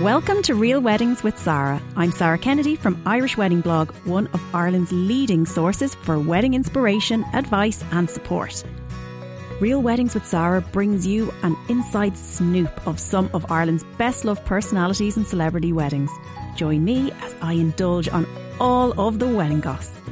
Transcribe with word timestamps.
Welcome 0.00 0.40
to 0.44 0.54
Real 0.54 0.80
Weddings 0.80 1.22
with 1.22 1.38
Sarah. 1.38 1.78
I'm 1.94 2.10
Sarah 2.10 2.38
Kennedy 2.38 2.74
from 2.74 3.02
Irish 3.04 3.36
Wedding 3.36 3.60
Blog, 3.60 3.90
one 4.06 4.28
of 4.28 4.40
Ireland's 4.54 4.90
leading 4.90 5.44
sources 5.44 5.94
for 5.94 6.18
wedding 6.18 6.54
inspiration, 6.54 7.22
advice, 7.34 7.84
and 7.90 8.08
support. 8.08 8.64
Real 9.60 9.82
Weddings 9.82 10.14
with 10.14 10.24
Sarah 10.24 10.62
brings 10.62 11.06
you 11.06 11.30
an 11.42 11.54
inside 11.68 12.16
snoop 12.16 12.86
of 12.86 12.98
some 12.98 13.28
of 13.34 13.52
Ireland's 13.52 13.84
best 13.98 14.24
loved 14.24 14.42
personalities 14.46 15.18
and 15.18 15.26
celebrity 15.26 15.70
weddings. 15.70 16.10
Join 16.56 16.82
me 16.82 17.12
as 17.20 17.34
I 17.42 17.52
indulge 17.52 18.08
on 18.08 18.26
all 18.58 18.98
of 18.98 19.18
the 19.18 19.28
wedding 19.28 19.60
gossip. 19.60 20.02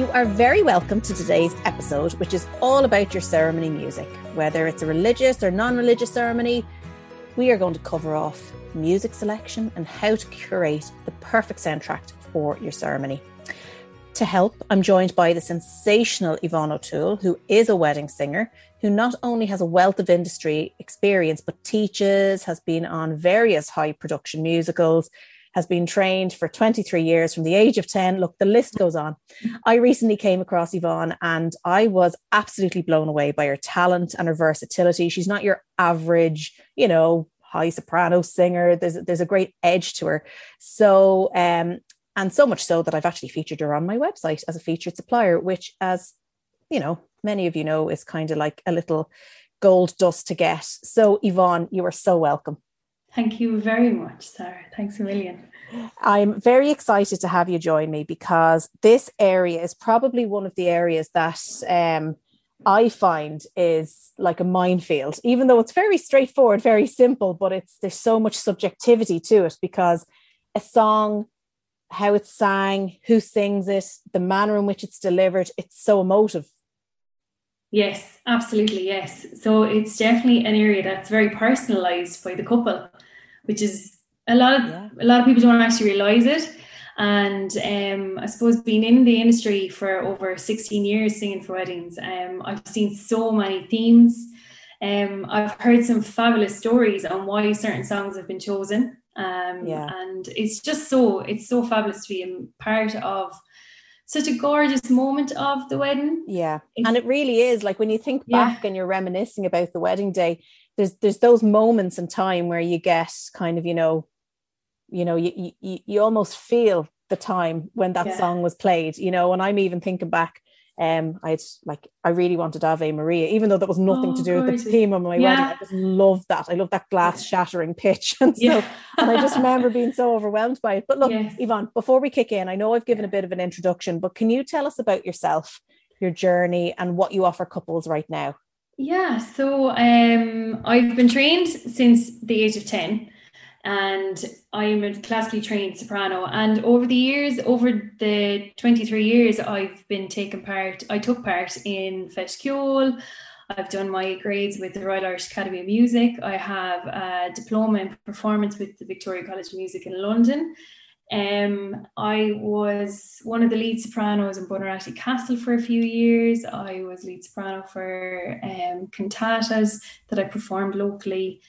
You 0.00 0.10
are 0.12 0.24
very 0.24 0.62
welcome 0.62 1.02
to 1.02 1.12
today's 1.12 1.54
episode, 1.66 2.14
which 2.14 2.32
is 2.32 2.46
all 2.62 2.86
about 2.86 3.12
your 3.12 3.20
ceremony 3.20 3.68
music. 3.68 4.08
Whether 4.34 4.66
it's 4.66 4.80
a 4.80 4.86
religious 4.86 5.42
or 5.42 5.50
non 5.50 5.76
religious 5.76 6.10
ceremony, 6.10 6.64
we 7.36 7.50
are 7.50 7.58
going 7.58 7.74
to 7.74 7.80
cover 7.80 8.16
off 8.16 8.50
music 8.72 9.12
selection 9.12 9.70
and 9.76 9.86
how 9.86 10.16
to 10.16 10.26
curate 10.28 10.90
the 11.04 11.10
perfect 11.20 11.60
soundtrack 11.60 12.12
for 12.32 12.56
your 12.62 12.72
ceremony. 12.72 13.20
To 14.14 14.24
help, 14.24 14.56
I'm 14.70 14.80
joined 14.80 15.14
by 15.14 15.34
the 15.34 15.40
sensational 15.42 16.38
Yvonne 16.42 16.72
O'Toole, 16.72 17.16
who 17.16 17.38
is 17.48 17.68
a 17.68 17.76
wedding 17.76 18.08
singer, 18.08 18.50
who 18.80 18.88
not 18.88 19.14
only 19.22 19.44
has 19.46 19.60
a 19.60 19.66
wealth 19.66 20.00
of 20.00 20.08
industry 20.08 20.74
experience, 20.78 21.42
but 21.42 21.62
teaches, 21.62 22.44
has 22.44 22.58
been 22.60 22.86
on 22.86 23.16
various 23.16 23.68
high 23.68 23.92
production 23.92 24.42
musicals, 24.42 25.10
has 25.54 25.66
been 25.66 25.86
trained 25.86 26.32
for 26.32 26.48
23 26.48 27.02
years 27.02 27.34
from 27.34 27.44
the 27.44 27.54
age 27.54 27.78
of 27.78 27.86
10. 27.86 28.18
Look, 28.18 28.36
the 28.38 28.44
list 28.44 28.76
goes 28.76 28.94
on. 28.94 29.16
I 29.66 29.74
recently 29.74 30.16
came 30.16 30.40
across 30.40 30.74
Yvonne 30.74 31.16
and 31.22 31.52
I 31.64 31.88
was 31.88 32.16
absolutely 32.32 32.82
blown 32.82 33.08
away 33.08 33.32
by 33.32 33.46
her 33.46 33.56
talent 33.56 34.14
and 34.18 34.28
her 34.28 34.34
versatility. 34.34 35.08
She's 35.08 35.28
not 35.28 35.42
your 35.42 35.62
average, 35.78 36.54
you 36.76 36.88
know, 36.88 37.28
high 37.40 37.70
soprano 37.70 38.22
singer. 38.22 38.76
There's 38.76 38.94
there's 38.94 39.20
a 39.20 39.26
great 39.26 39.54
edge 39.62 39.94
to 39.94 40.06
her. 40.06 40.24
So 40.58 41.30
um 41.34 41.80
and 42.16 42.32
so 42.32 42.46
much 42.46 42.64
so 42.64 42.82
that 42.82 42.94
I've 42.94 43.06
actually 43.06 43.30
featured 43.30 43.60
her 43.60 43.74
on 43.74 43.86
my 43.86 43.96
website 43.96 44.44
as 44.46 44.56
a 44.56 44.60
featured 44.60 44.96
supplier, 44.96 45.38
which 45.38 45.74
as 45.80 46.14
you 46.68 46.78
know, 46.78 47.00
many 47.24 47.48
of 47.48 47.56
you 47.56 47.64
know 47.64 47.88
is 47.88 48.04
kind 48.04 48.30
of 48.30 48.38
like 48.38 48.62
a 48.66 48.72
little 48.72 49.10
gold 49.60 49.96
dust 49.98 50.28
to 50.28 50.34
get. 50.34 50.64
So 50.64 51.18
Yvonne, 51.22 51.68
you 51.70 51.84
are 51.84 51.92
so 51.92 52.16
welcome. 52.16 52.58
Thank 53.14 53.40
you 53.40 53.60
very 53.60 53.90
much, 53.90 54.28
Sarah. 54.28 54.64
Thanks 54.76 55.00
a 55.00 55.02
million. 55.02 55.48
I'm 56.00 56.40
very 56.40 56.70
excited 56.70 57.20
to 57.20 57.28
have 57.28 57.48
you 57.48 57.58
join 57.58 57.90
me 57.90 58.04
because 58.04 58.68
this 58.82 59.10
area 59.18 59.62
is 59.62 59.74
probably 59.74 60.26
one 60.26 60.46
of 60.46 60.54
the 60.54 60.68
areas 60.68 61.10
that 61.14 61.40
um, 61.68 62.16
I 62.66 62.88
find 62.88 63.42
is 63.56 64.12
like 64.18 64.40
a 64.40 64.44
minefield, 64.44 65.18
even 65.24 65.46
though 65.46 65.60
it's 65.60 65.72
very 65.72 65.98
straightforward, 65.98 66.62
very 66.62 66.86
simple, 66.86 67.34
but 67.34 67.52
it's 67.52 67.78
there's 67.80 67.94
so 67.94 68.20
much 68.20 68.36
subjectivity 68.36 69.18
to 69.20 69.44
it 69.44 69.56
because 69.60 70.06
a 70.54 70.60
song, 70.60 71.26
how 71.90 72.14
it's 72.14 72.32
sang, 72.32 72.98
who 73.06 73.20
sings 73.20 73.68
it, 73.68 73.86
the 74.12 74.20
manner 74.20 74.56
in 74.56 74.66
which 74.66 74.84
it's 74.84 74.98
delivered, 74.98 75.50
it's 75.56 75.82
so 75.82 76.00
emotive. 76.00 76.48
Yes, 77.70 78.18
absolutely. 78.26 78.86
Yes. 78.86 79.26
So 79.40 79.62
it's 79.62 79.96
definitely 79.96 80.44
an 80.44 80.54
area 80.54 80.82
that's 80.82 81.08
very 81.08 81.30
personalized 81.30 82.22
by 82.24 82.34
the 82.34 82.42
couple, 82.42 82.88
which 83.44 83.62
is 83.62 83.98
a 84.26 84.34
lot 84.34 84.60
of 84.60 84.68
yeah. 84.68 84.88
a 85.00 85.04
lot 85.04 85.20
of 85.20 85.26
people 85.26 85.42
don't 85.42 85.60
actually 85.60 85.90
realize 85.90 86.26
it. 86.26 86.56
And 86.98 87.56
um, 87.64 88.18
I 88.18 88.26
suppose 88.26 88.60
being 88.60 88.84
in 88.84 89.04
the 89.04 89.20
industry 89.20 89.68
for 89.68 90.00
over 90.00 90.36
16 90.36 90.84
years 90.84 91.16
singing 91.16 91.42
for 91.42 91.54
weddings, 91.54 91.96
um, 91.98 92.42
I've 92.44 92.66
seen 92.66 92.94
so 92.94 93.32
many 93.32 93.66
themes. 93.68 94.26
Um, 94.82 95.26
I've 95.28 95.52
heard 95.52 95.84
some 95.84 96.02
fabulous 96.02 96.58
stories 96.58 97.04
on 97.04 97.26
why 97.26 97.52
certain 97.52 97.84
songs 97.84 98.16
have 98.16 98.26
been 98.26 98.40
chosen. 98.40 98.98
Um, 99.16 99.66
yeah. 99.66 99.88
And 99.90 100.28
it's 100.28 100.60
just 100.60 100.88
so 100.88 101.20
it's 101.20 101.48
so 101.48 101.64
fabulous 101.64 102.06
to 102.06 102.14
be 102.14 102.22
a 102.22 102.62
part 102.62 102.94
of 102.96 103.32
such 104.10 104.26
a 104.26 104.36
gorgeous 104.36 104.90
moment 104.90 105.30
of 105.36 105.68
the 105.68 105.78
wedding. 105.78 106.24
Yeah. 106.26 106.58
And 106.84 106.96
it 106.96 107.04
really 107.04 107.42
is 107.42 107.62
like 107.62 107.78
when 107.78 107.90
you 107.90 107.98
think 107.98 108.26
back 108.26 108.64
yeah. 108.64 108.66
and 108.66 108.74
you're 108.74 108.84
reminiscing 108.86 109.46
about 109.46 109.72
the 109.72 109.78
wedding 109.78 110.10
day, 110.10 110.42
there's 110.76 110.96
there's 110.96 111.18
those 111.18 111.44
moments 111.44 111.96
in 111.96 112.08
time 112.08 112.48
where 112.48 112.58
you 112.58 112.78
get 112.78 113.12
kind 113.34 113.56
of, 113.56 113.64
you 113.64 113.72
know, 113.72 114.08
you 114.88 115.04
know, 115.04 115.14
you 115.14 115.52
you, 115.60 115.78
you 115.86 116.00
almost 116.02 116.36
feel 116.36 116.88
the 117.08 117.14
time 117.14 117.70
when 117.74 117.92
that 117.92 118.06
yeah. 118.06 118.18
song 118.18 118.42
was 118.42 118.56
played, 118.56 118.98
you 118.98 119.12
know, 119.12 119.32
and 119.32 119.40
I'm 119.40 119.60
even 119.60 119.80
thinking 119.80 120.10
back 120.10 120.42
um, 120.80 121.20
I'd 121.22 121.42
like 121.66 121.86
I 122.04 122.08
really 122.08 122.38
wanted 122.38 122.64
Ave 122.64 122.90
Maria, 122.92 123.28
even 123.28 123.50
though 123.50 123.58
that 123.58 123.68
was 123.68 123.78
nothing 123.78 124.12
oh, 124.12 124.16
to 124.16 124.22
do 124.22 124.42
with 124.42 124.64
the 124.64 124.70
theme 124.70 124.94
of 124.94 125.02
my 125.02 125.16
yeah. 125.16 125.28
wedding. 125.28 125.44
I 125.44 125.56
just 125.60 125.72
love 125.72 126.24
that. 126.28 126.46
I 126.48 126.54
love 126.54 126.70
that 126.70 126.88
glass 126.88 127.22
shattering 127.22 127.74
pitch, 127.74 128.16
and 128.20 128.34
so 128.34 128.42
yeah. 128.42 128.64
and 128.96 129.10
I 129.10 129.20
just 129.20 129.36
remember 129.36 129.68
being 129.68 129.92
so 129.92 130.16
overwhelmed 130.16 130.58
by 130.62 130.76
it. 130.76 130.86
But 130.88 130.98
look, 130.98 131.10
yes. 131.10 131.36
Yvonne, 131.38 131.68
before 131.74 132.00
we 132.00 132.08
kick 132.08 132.32
in, 132.32 132.48
I 132.48 132.56
know 132.56 132.72
I've 132.72 132.86
given 132.86 133.04
a 133.04 133.08
bit 133.08 133.24
of 133.24 133.32
an 133.32 133.40
introduction, 133.40 133.98
but 133.98 134.14
can 134.14 134.30
you 134.30 134.42
tell 134.42 134.66
us 134.66 134.78
about 134.78 135.04
yourself, 135.04 135.60
your 136.00 136.10
journey, 136.10 136.74
and 136.78 136.96
what 136.96 137.12
you 137.12 137.26
offer 137.26 137.44
couples 137.44 137.86
right 137.86 138.08
now? 138.08 138.36
Yeah, 138.78 139.18
so 139.18 139.70
um, 139.76 140.62
I've 140.64 140.96
been 140.96 141.08
trained 141.08 141.48
since 141.48 142.18
the 142.22 142.42
age 142.42 142.56
of 142.56 142.64
ten 142.64 143.10
and 143.64 144.24
I'm 144.52 144.84
a 144.84 144.94
classically 145.00 145.42
trained 145.42 145.76
soprano. 145.76 146.26
And 146.26 146.64
over 146.64 146.86
the 146.86 146.94
years, 146.94 147.38
over 147.44 147.92
the 147.98 148.52
23 148.56 149.04
years, 149.04 149.38
I've 149.38 149.86
been 149.88 150.08
taking 150.08 150.42
part, 150.42 150.82
I 150.88 150.98
took 150.98 151.22
part 151.24 151.56
in 151.66 152.08
Feis 152.08 152.38
Ceoil. 152.40 153.00
I've 153.50 153.68
done 153.68 153.90
my 153.90 154.14
grades 154.14 154.58
with 154.58 154.74
the 154.74 154.84
Royal 154.84 155.04
Irish 155.04 155.30
Academy 155.30 155.60
of 155.60 155.66
Music. 155.66 156.14
I 156.22 156.36
have 156.36 156.86
a 156.86 157.30
diploma 157.34 157.80
in 157.80 157.96
performance 158.06 158.58
with 158.58 158.78
the 158.78 158.86
Victoria 158.86 159.24
College 159.24 159.48
of 159.48 159.54
Music 159.54 159.86
in 159.86 160.00
London. 160.00 160.54
Um, 161.12 161.86
I 161.96 162.32
was 162.36 163.18
one 163.24 163.42
of 163.42 163.50
the 163.50 163.56
lead 163.56 163.80
sopranos 163.80 164.38
in 164.38 164.46
Bunratty 164.46 164.94
Castle 164.94 165.36
for 165.36 165.54
a 165.54 165.60
few 165.60 165.82
years. 165.82 166.44
I 166.44 166.82
was 166.82 167.02
lead 167.02 167.24
soprano 167.24 167.64
for 167.64 168.38
um, 168.44 168.86
cantatas 168.86 169.82
that 170.08 170.20
I 170.20 170.24
performed 170.24 170.76
locally 170.76 171.42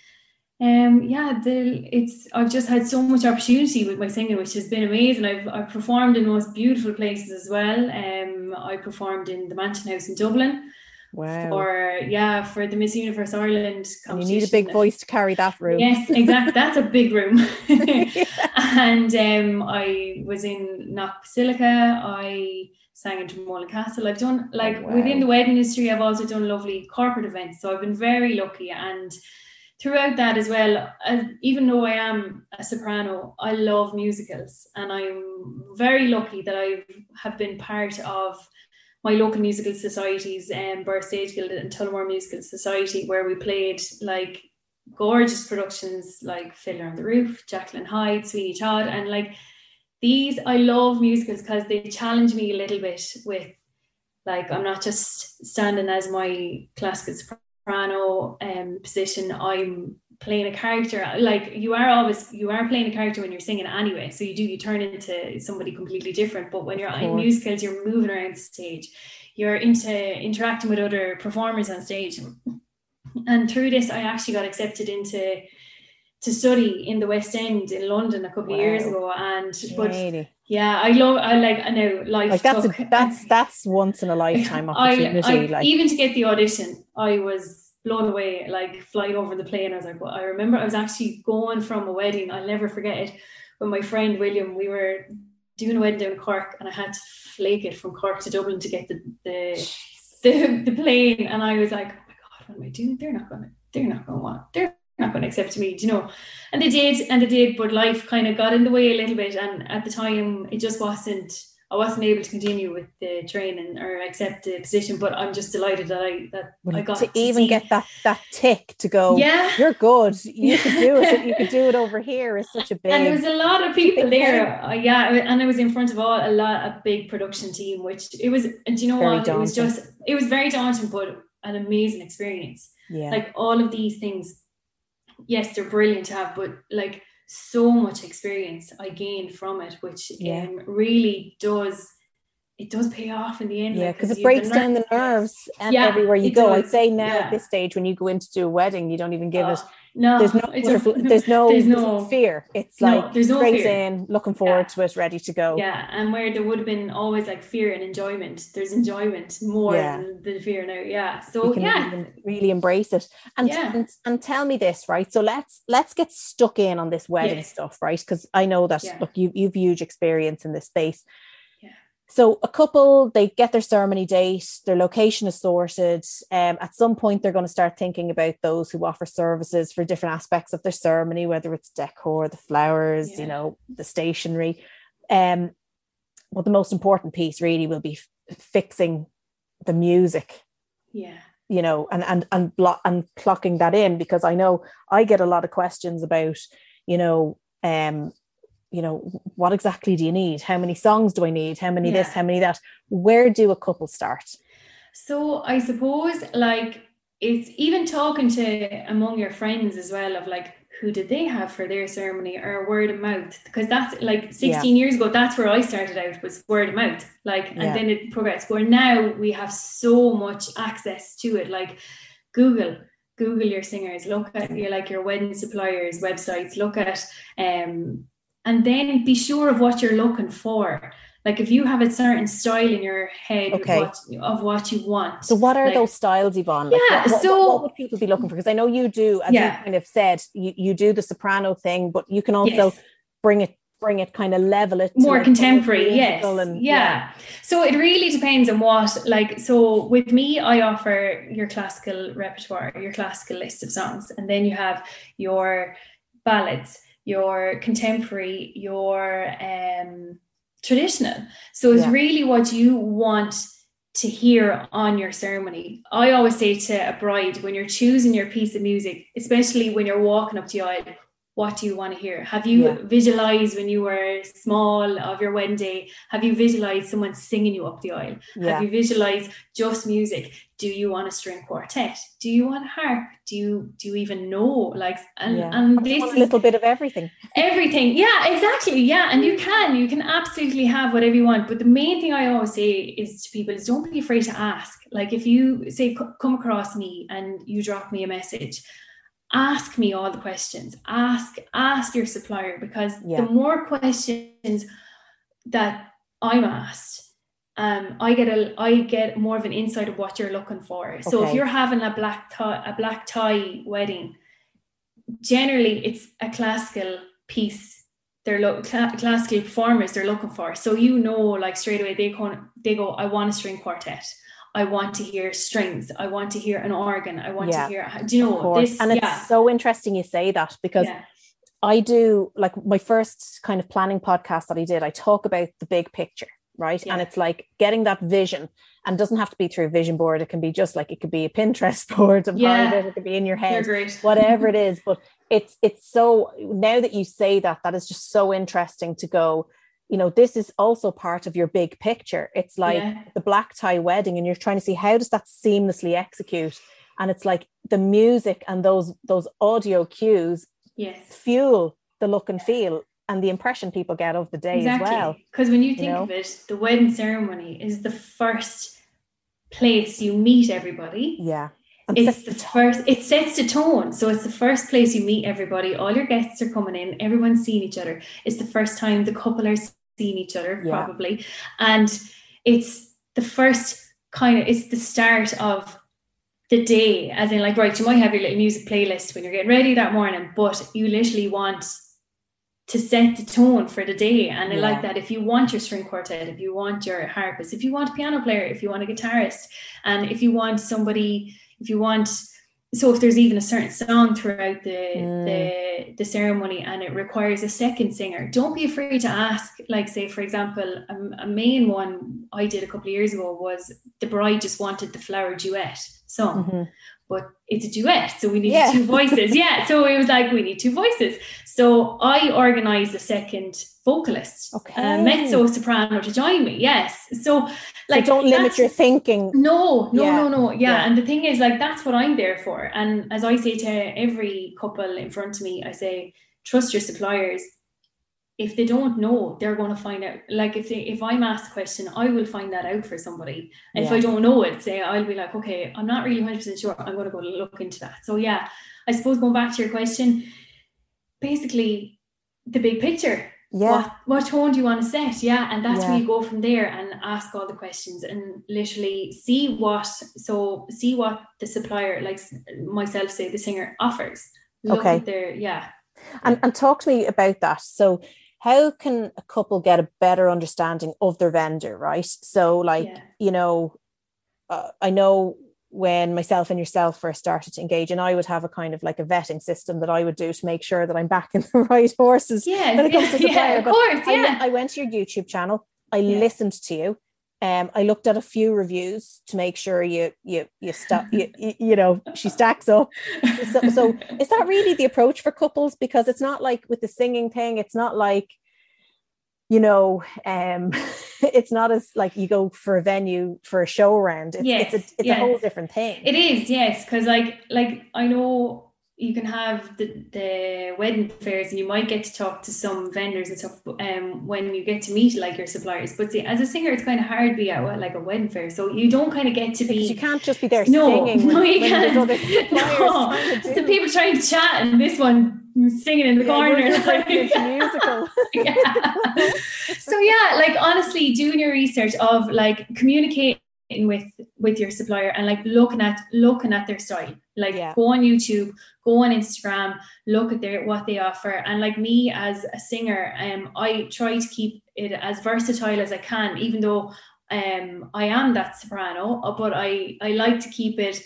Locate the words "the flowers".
182.28-183.12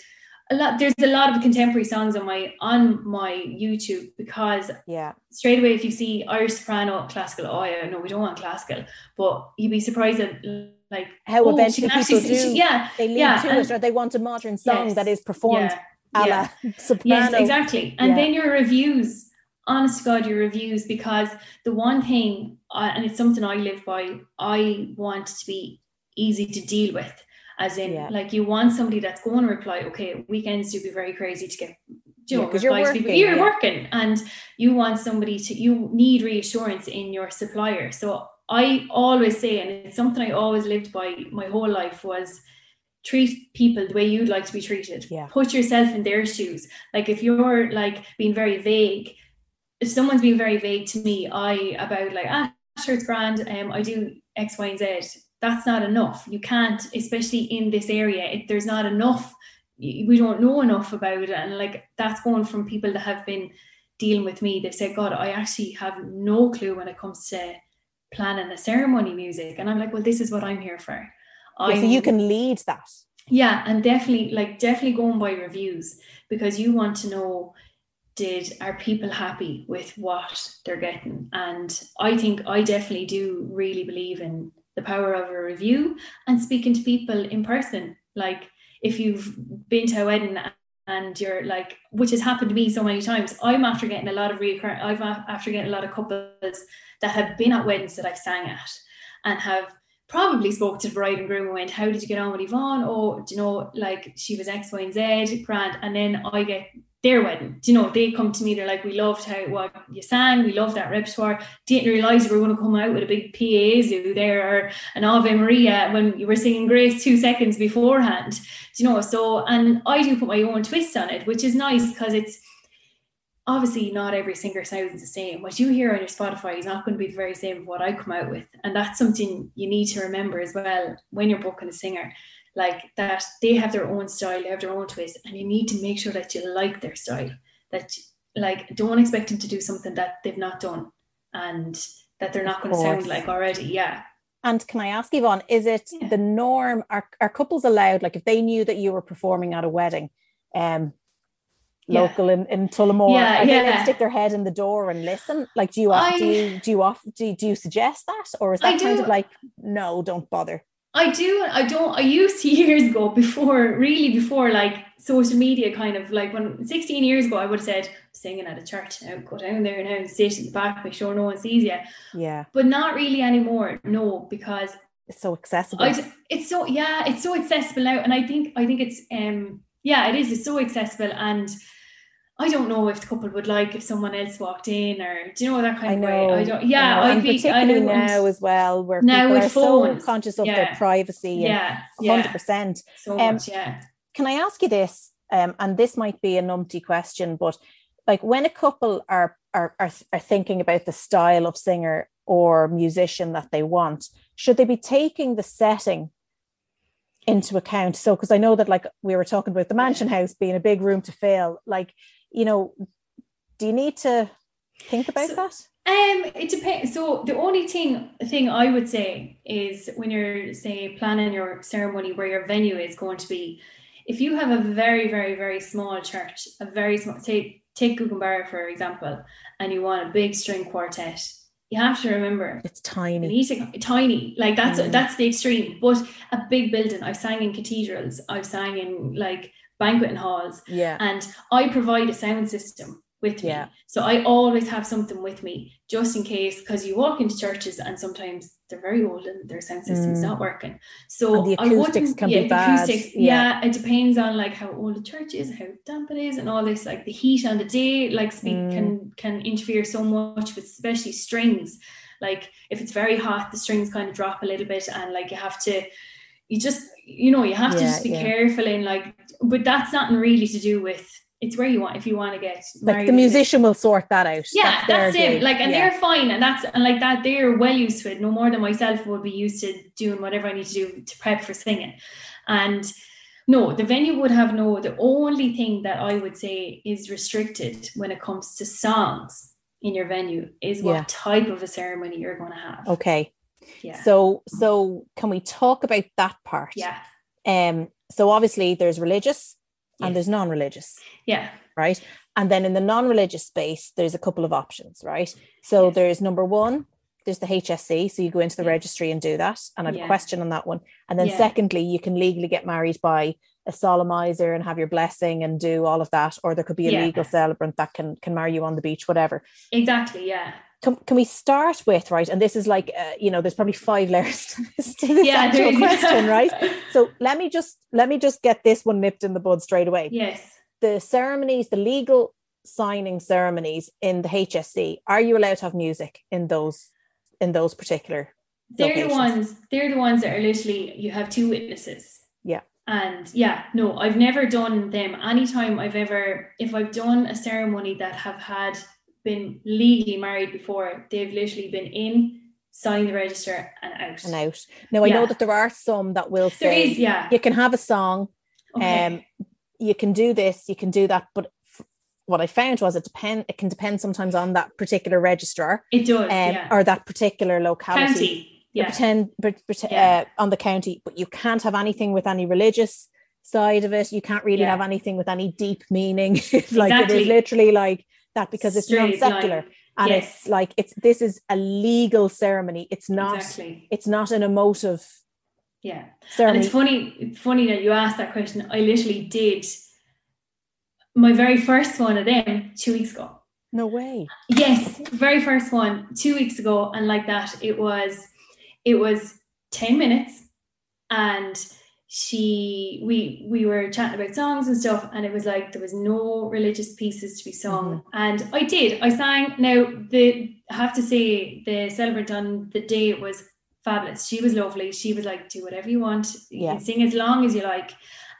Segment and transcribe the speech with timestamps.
[0.52, 5.14] a lot there's a lot of contemporary songs on my on my youtube because yeah.
[5.32, 8.84] straight away if you see irish soprano classical oh yeah no we don't want classical
[9.18, 10.44] but you'd be surprised at
[10.92, 13.92] like how oh, eventually people do yeah they lead yeah, to and, it or they
[13.92, 15.80] want a modern song yes, that is performed yeah,
[16.24, 16.48] yeah.
[16.78, 17.32] soprano.
[17.32, 17.96] Yes, exactly.
[18.00, 18.16] And yeah.
[18.16, 19.30] then your reviews,
[19.68, 21.30] honest to God, your reviews, because
[21.64, 25.82] the one thing, uh, and it's something I live by, I want to be
[26.16, 27.14] easy to deal with.
[27.58, 28.10] As in, yeah.
[28.10, 31.58] like you want somebody that's going to reply, okay, weekends do be very crazy to
[31.58, 31.78] get
[32.28, 33.12] you know, yeah, you're working, people.
[33.12, 33.42] You're yeah.
[33.42, 34.18] working and
[34.58, 37.92] you want somebody to you need reassurance in your supplier.
[37.92, 42.42] So I always say, and it's something I always lived by my whole life was
[43.06, 45.06] treat people the way you'd like to be treated.
[45.10, 45.28] Yeah.
[45.28, 46.68] Put yourself in their shoes.
[46.94, 49.16] Like if you're like being very vague,
[49.80, 52.52] if someone's being very vague to me, I about like, ah,
[52.84, 55.02] sure it's grand, um, I do X, Y, and Z.
[55.42, 56.28] That's not enough.
[56.30, 59.34] You can't, especially in this area, it, there's not enough.
[59.78, 61.30] We don't know enough about it.
[61.30, 63.52] And like that's going from people that have been
[64.00, 64.62] dealing with me.
[64.62, 67.54] They say, God, I actually have no clue when it comes to
[68.16, 69.56] planning a ceremony music.
[69.60, 71.08] And I'm like, well, this is what I'm here for.
[71.60, 72.90] Yeah, so you can lead that.
[73.28, 77.54] Yeah, and definitely, like, definitely going by reviews because you want to know
[78.16, 83.84] did are people happy with what they're getting and i think i definitely do really
[83.84, 88.50] believe in the power of a review and speaking to people in person like
[88.82, 89.36] if you've
[89.70, 90.38] been to a wedding
[90.88, 94.14] and you're like which has happened to me so many times i'm after getting a
[94.14, 96.60] lot of reoccurring i've after getting a lot of couples
[97.02, 98.70] that have been at weddings that i've sang at
[99.26, 99.74] and have
[100.08, 102.42] probably spoke to the bride and groom and went, How did you get on with
[102.42, 102.84] Yvonne?
[102.84, 105.78] or do you know, like she was X, Y, and Z, grand.
[105.82, 106.68] And then I get
[107.06, 107.60] their wedding.
[107.64, 110.54] You know, they come to me, they're like, We loved how what you sang, we
[110.54, 111.40] loved that repertoire.
[111.68, 114.72] Didn't realise we were going to come out with a big Pie Jesu there or
[114.96, 118.42] an Ave Maria when you were singing Grace two seconds beforehand.
[118.78, 119.02] You know?
[119.02, 122.42] So and I do put my own twist on it, which is nice because it's
[123.46, 125.44] obviously not every singer sounds the same.
[125.44, 127.68] What you hear on your Spotify is not going to be the very same of
[127.68, 128.46] what I come out with.
[128.64, 132.12] And that's something you need to remember as well when you're booking a singer.
[132.56, 135.68] Like that they have their own style, they have their own twist, and you need
[135.68, 137.32] to make sure that you like their style.
[137.72, 137.92] That
[138.36, 140.88] like don't expect them to do something that they've not done.
[141.36, 141.86] and
[142.20, 143.66] that they're not going to sound like already.
[143.66, 144.04] Yeah.
[144.44, 146.08] And can I ask Yvonne, is it yeah.
[146.08, 146.84] the norm?
[146.90, 150.10] Are, are couples allowed, like if they knew that you were performing at a wedding,
[150.54, 150.94] um,
[151.88, 152.02] yeah.
[152.02, 153.78] local in, in Tullamore, yeah, are yeah.
[153.78, 155.48] they stick their head in the door and listen?
[155.56, 158.26] Like, do you I, do you do you off do you, do you suggest that,
[158.40, 160.64] or is that kind of like no, don't bother?
[160.96, 161.46] I do.
[161.52, 161.96] I don't.
[161.96, 166.66] I used to years ago before, really before like social media, kind of like when
[166.66, 169.04] 16 years ago, I would have said singing at a church.
[169.04, 171.64] Now go down there now and sit in the back, make sure no one sees
[171.64, 171.78] you.
[172.14, 172.46] Yeah.
[172.54, 173.80] But not really anymore.
[173.84, 174.72] No, because
[175.08, 175.84] it's so accessible.
[175.84, 179.62] I, it's so yeah, it's so accessible now, and I think I think it's um
[179.84, 180.32] yeah, it is.
[180.32, 181.50] It's so accessible and
[182.38, 185.46] I don't know if the couple would like if someone else walked in or do
[185.46, 186.34] you know that kind of way?
[186.34, 186.66] I don't.
[186.66, 187.18] Yeah, I know.
[187.18, 187.38] I'd be.
[187.38, 190.02] Particularly I now as well, where now people are phones.
[190.02, 190.56] so conscious of yeah.
[190.56, 191.36] their privacy.
[191.36, 192.82] Yeah, hundred percent.
[192.98, 193.82] So um, much, yeah.
[194.14, 195.12] Can I ask you this?
[195.32, 197.58] Um, and this might be a numpty question, but
[198.06, 202.68] like when a couple are, are are are thinking about the style of singer or
[202.68, 206.10] musician that they want, should they be taking the setting
[207.26, 207.96] into account?
[207.96, 210.60] So, because I know that like we were talking about the mansion house being a
[210.60, 211.94] big room to fill, like
[212.36, 212.74] you know,
[213.58, 214.30] do you need to
[214.84, 215.54] think about so, that?
[215.88, 216.94] Um, it depends.
[216.94, 222.12] So the only thing thing I would say is when you're say planning your ceremony
[222.12, 223.62] where your venue is going to be,
[224.06, 228.20] if you have a very very very small church, a very small say take Gougane
[228.20, 229.24] Barra for example,
[229.60, 231.22] and you want a big string quartet,
[231.70, 233.34] you have to remember it's tiny.
[233.34, 234.92] You to, tiny, like that's mm.
[234.92, 235.78] that's the extreme.
[235.80, 235.98] But
[236.34, 240.62] a big building, I've sang in cathedrals, I've sang in like banqueting halls.
[240.68, 240.98] Yeah.
[241.00, 243.50] And I provide a sound system with me.
[243.50, 243.68] Yeah.
[243.88, 247.80] So I always have something with me just in case because you walk into churches
[247.80, 250.24] and sometimes they're very old and their sound system's mm.
[250.24, 250.80] not working.
[251.10, 252.90] So and the acoustics can yeah, be bad.
[252.90, 253.06] Yeah.
[253.14, 253.66] yeah.
[253.66, 256.64] it depends on like how old the church is, how damp it is, and all
[256.64, 256.86] this.
[256.86, 258.72] Like the heat on the day, like speak mm.
[258.72, 261.80] can can interfere so much with especially strings.
[262.22, 265.32] Like if it's very hot, the strings kind of drop a little bit, and like
[265.32, 265.84] you have to
[266.50, 268.22] you just you know you have to just be yeah.
[268.22, 271.10] careful in like but that's nothing really to do with
[271.42, 272.64] it's where you want if you want to get.
[272.82, 274.46] Like the musician will sort that out.
[274.54, 275.44] Yeah, that's, that's it.
[275.44, 275.90] Like, and yeah.
[275.90, 277.24] they're fine, and that's and like that.
[277.24, 278.22] They're well used to it.
[278.22, 281.18] No more than myself would be used to doing whatever I need to do to
[281.20, 281.94] prep for singing.
[282.48, 282.92] And
[283.48, 284.80] no, the venue would have no.
[284.80, 289.94] The only thing that I would say is restricted when it comes to songs in
[289.94, 291.06] your venue is what yeah.
[291.08, 292.88] type of a ceremony you're going to have.
[292.88, 293.34] Okay.
[293.82, 294.02] Yeah.
[294.02, 296.74] So so can we talk about that part?
[296.76, 296.98] Yeah.
[297.46, 297.90] Um.
[298.12, 299.56] So obviously there's religious
[300.00, 300.08] yes.
[300.08, 301.00] and there's non-religious.
[301.26, 301.50] Yeah.
[301.76, 302.02] Right.
[302.36, 305.34] And then in the non-religious space, there's a couple of options, right?
[305.64, 305.96] So yes.
[305.96, 306.86] there's number one,
[307.26, 308.12] there's the HSE.
[308.12, 309.60] So you go into the registry and do that.
[309.78, 310.04] And I have yeah.
[310.04, 310.82] a question on that one.
[311.10, 311.38] And then yeah.
[311.38, 315.86] secondly, you can legally get married by a solemnizer and have your blessing and do
[315.86, 316.38] all of that.
[316.44, 319.08] Or there could be a legal celebrant that can can marry you on the beach,
[319.08, 319.44] whatever.
[319.72, 320.28] Exactly.
[320.28, 320.54] Yeah
[320.86, 323.74] can, can we start with right and this is like uh, you know there's probably
[323.74, 326.52] five layers to this, to this yeah, actual question right?
[326.92, 329.88] So let me just let me just get this one nipped in the bud straight
[329.88, 330.10] away.
[330.12, 330.40] Yes.
[330.82, 336.20] The ceremonies the legal signing ceremonies in the hse are you allowed to have music
[336.32, 336.90] in those
[337.40, 338.34] in those particular
[338.72, 339.12] they're locations?
[339.12, 342.20] the ones they're the ones that are literally you have two witnesses.
[342.44, 342.62] Yeah.
[342.88, 345.16] And yeah no i've never done them.
[345.16, 348.78] Anytime i've ever if i've done a ceremony that have had
[349.26, 352.40] been legally married before, they've literally been in,
[352.72, 354.24] signing the register and out.
[354.24, 354.60] And out.
[354.92, 357.28] Now I know that there are some that will say is, yeah.
[357.32, 358.30] you can have a song,
[358.78, 359.06] okay.
[359.06, 359.26] um,
[359.80, 361.52] you can do this, you can do that, but
[362.28, 365.84] what I found was it depend it can depend sometimes on that particular registrar.
[365.92, 366.68] It does, um, yeah.
[366.72, 368.14] or that particular locality.
[368.14, 368.52] County.
[368.74, 368.86] Yeah.
[368.86, 370.26] Pretend, pretend yeah.
[370.26, 373.08] uh, on the county, but you can't have anything with any religious
[373.42, 374.12] side of it.
[374.12, 374.72] You can't really yeah.
[374.72, 376.34] have anything with any deep meaning.
[376.54, 377.16] like exactly.
[377.16, 378.06] it is literally like
[378.36, 379.66] that because it's non secular
[379.98, 380.24] and yes.
[380.24, 382.88] it's like it's this is a legal ceremony.
[382.92, 383.88] It's not exactly.
[383.92, 385.06] it's not an emotive
[385.82, 386.06] yeah.
[386.30, 386.58] Ceremony.
[386.58, 388.68] and it's funny it's funny that you asked that question.
[388.72, 389.66] I literally did
[391.16, 393.40] my very first one of them two weeks ago.
[393.72, 394.28] No way.
[394.50, 396.92] Yes very first one two weeks ago.
[396.94, 398.28] And like that it was
[398.84, 399.40] it was
[399.72, 400.44] 10 minutes.
[401.10, 401.56] And
[402.18, 405.94] she we we were chatting about songs and stuff and it was like there was
[405.94, 408.10] no religious pieces to be sung mm-hmm.
[408.14, 412.80] and i did i sang now the i have to say the celebrant on the
[412.80, 413.44] day was
[413.84, 416.76] fabulous she was lovely she was like do whatever you want you yeah.
[416.76, 417.92] can sing as long as you like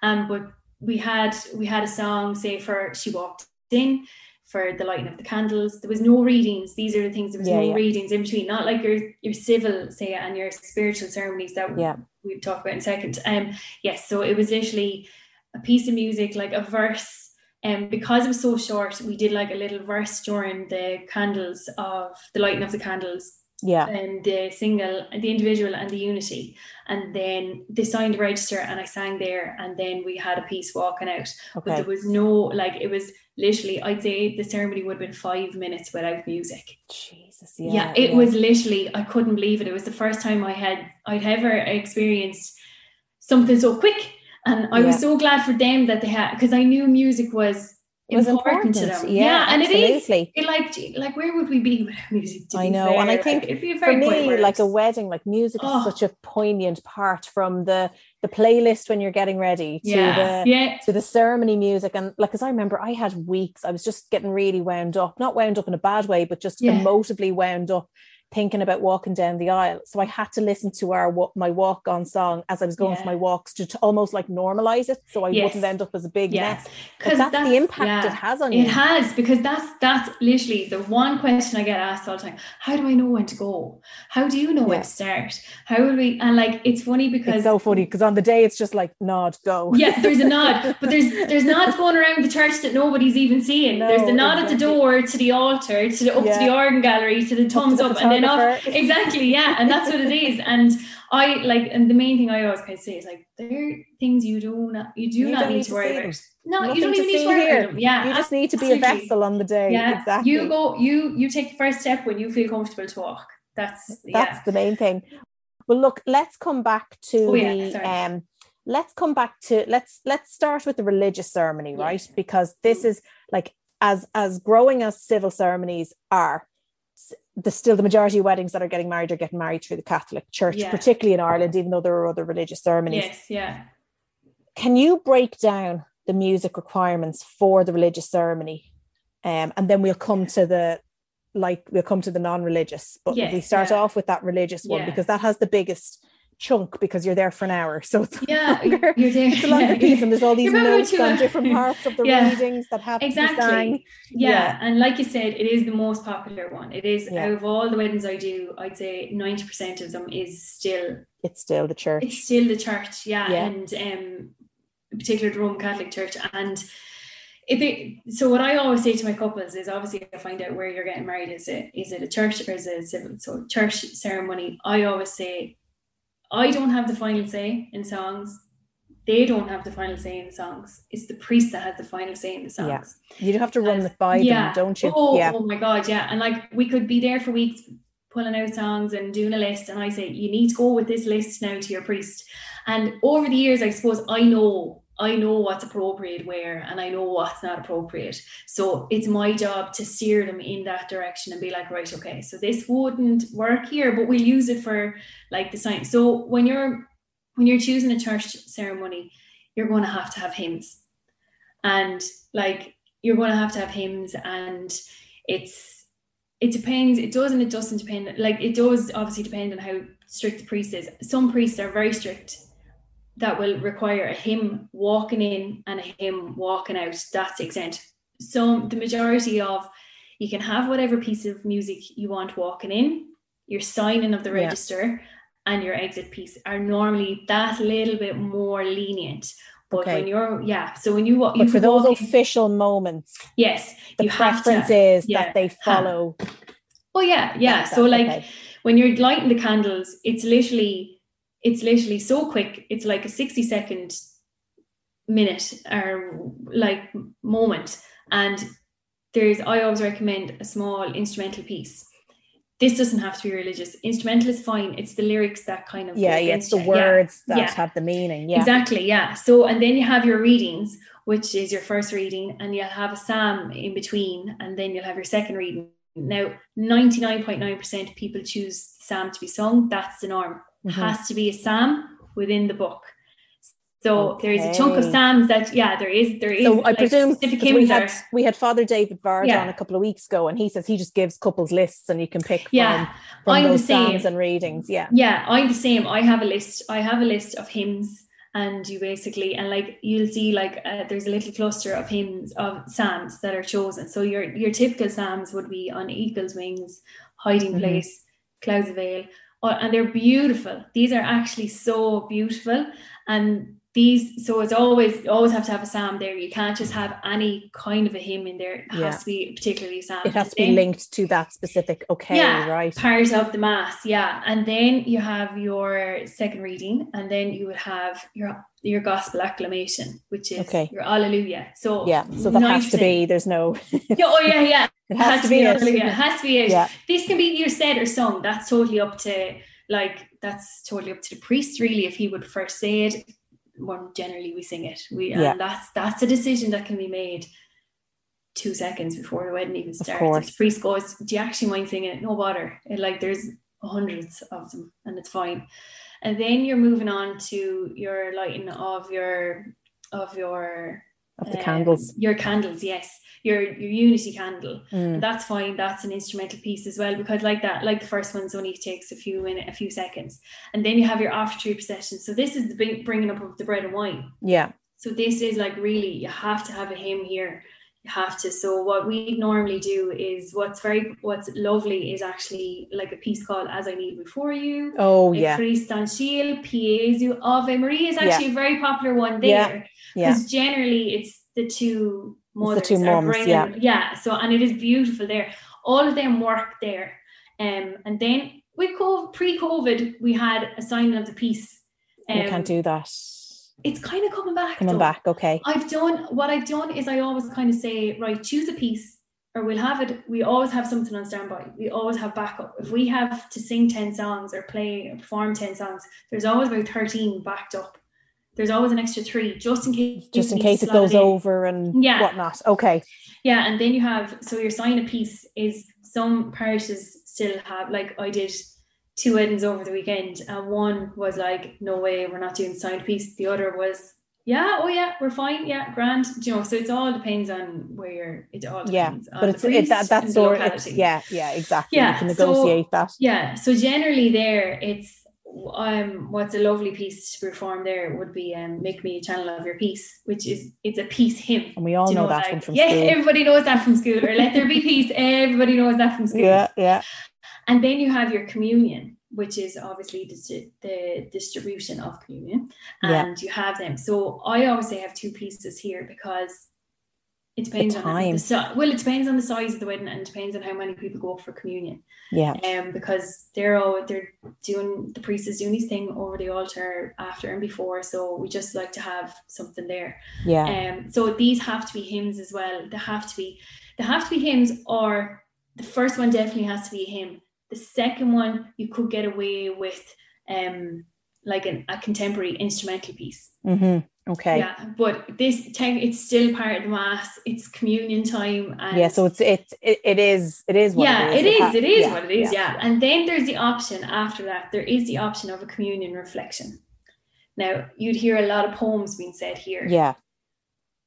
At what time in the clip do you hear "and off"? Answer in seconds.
98.02-98.66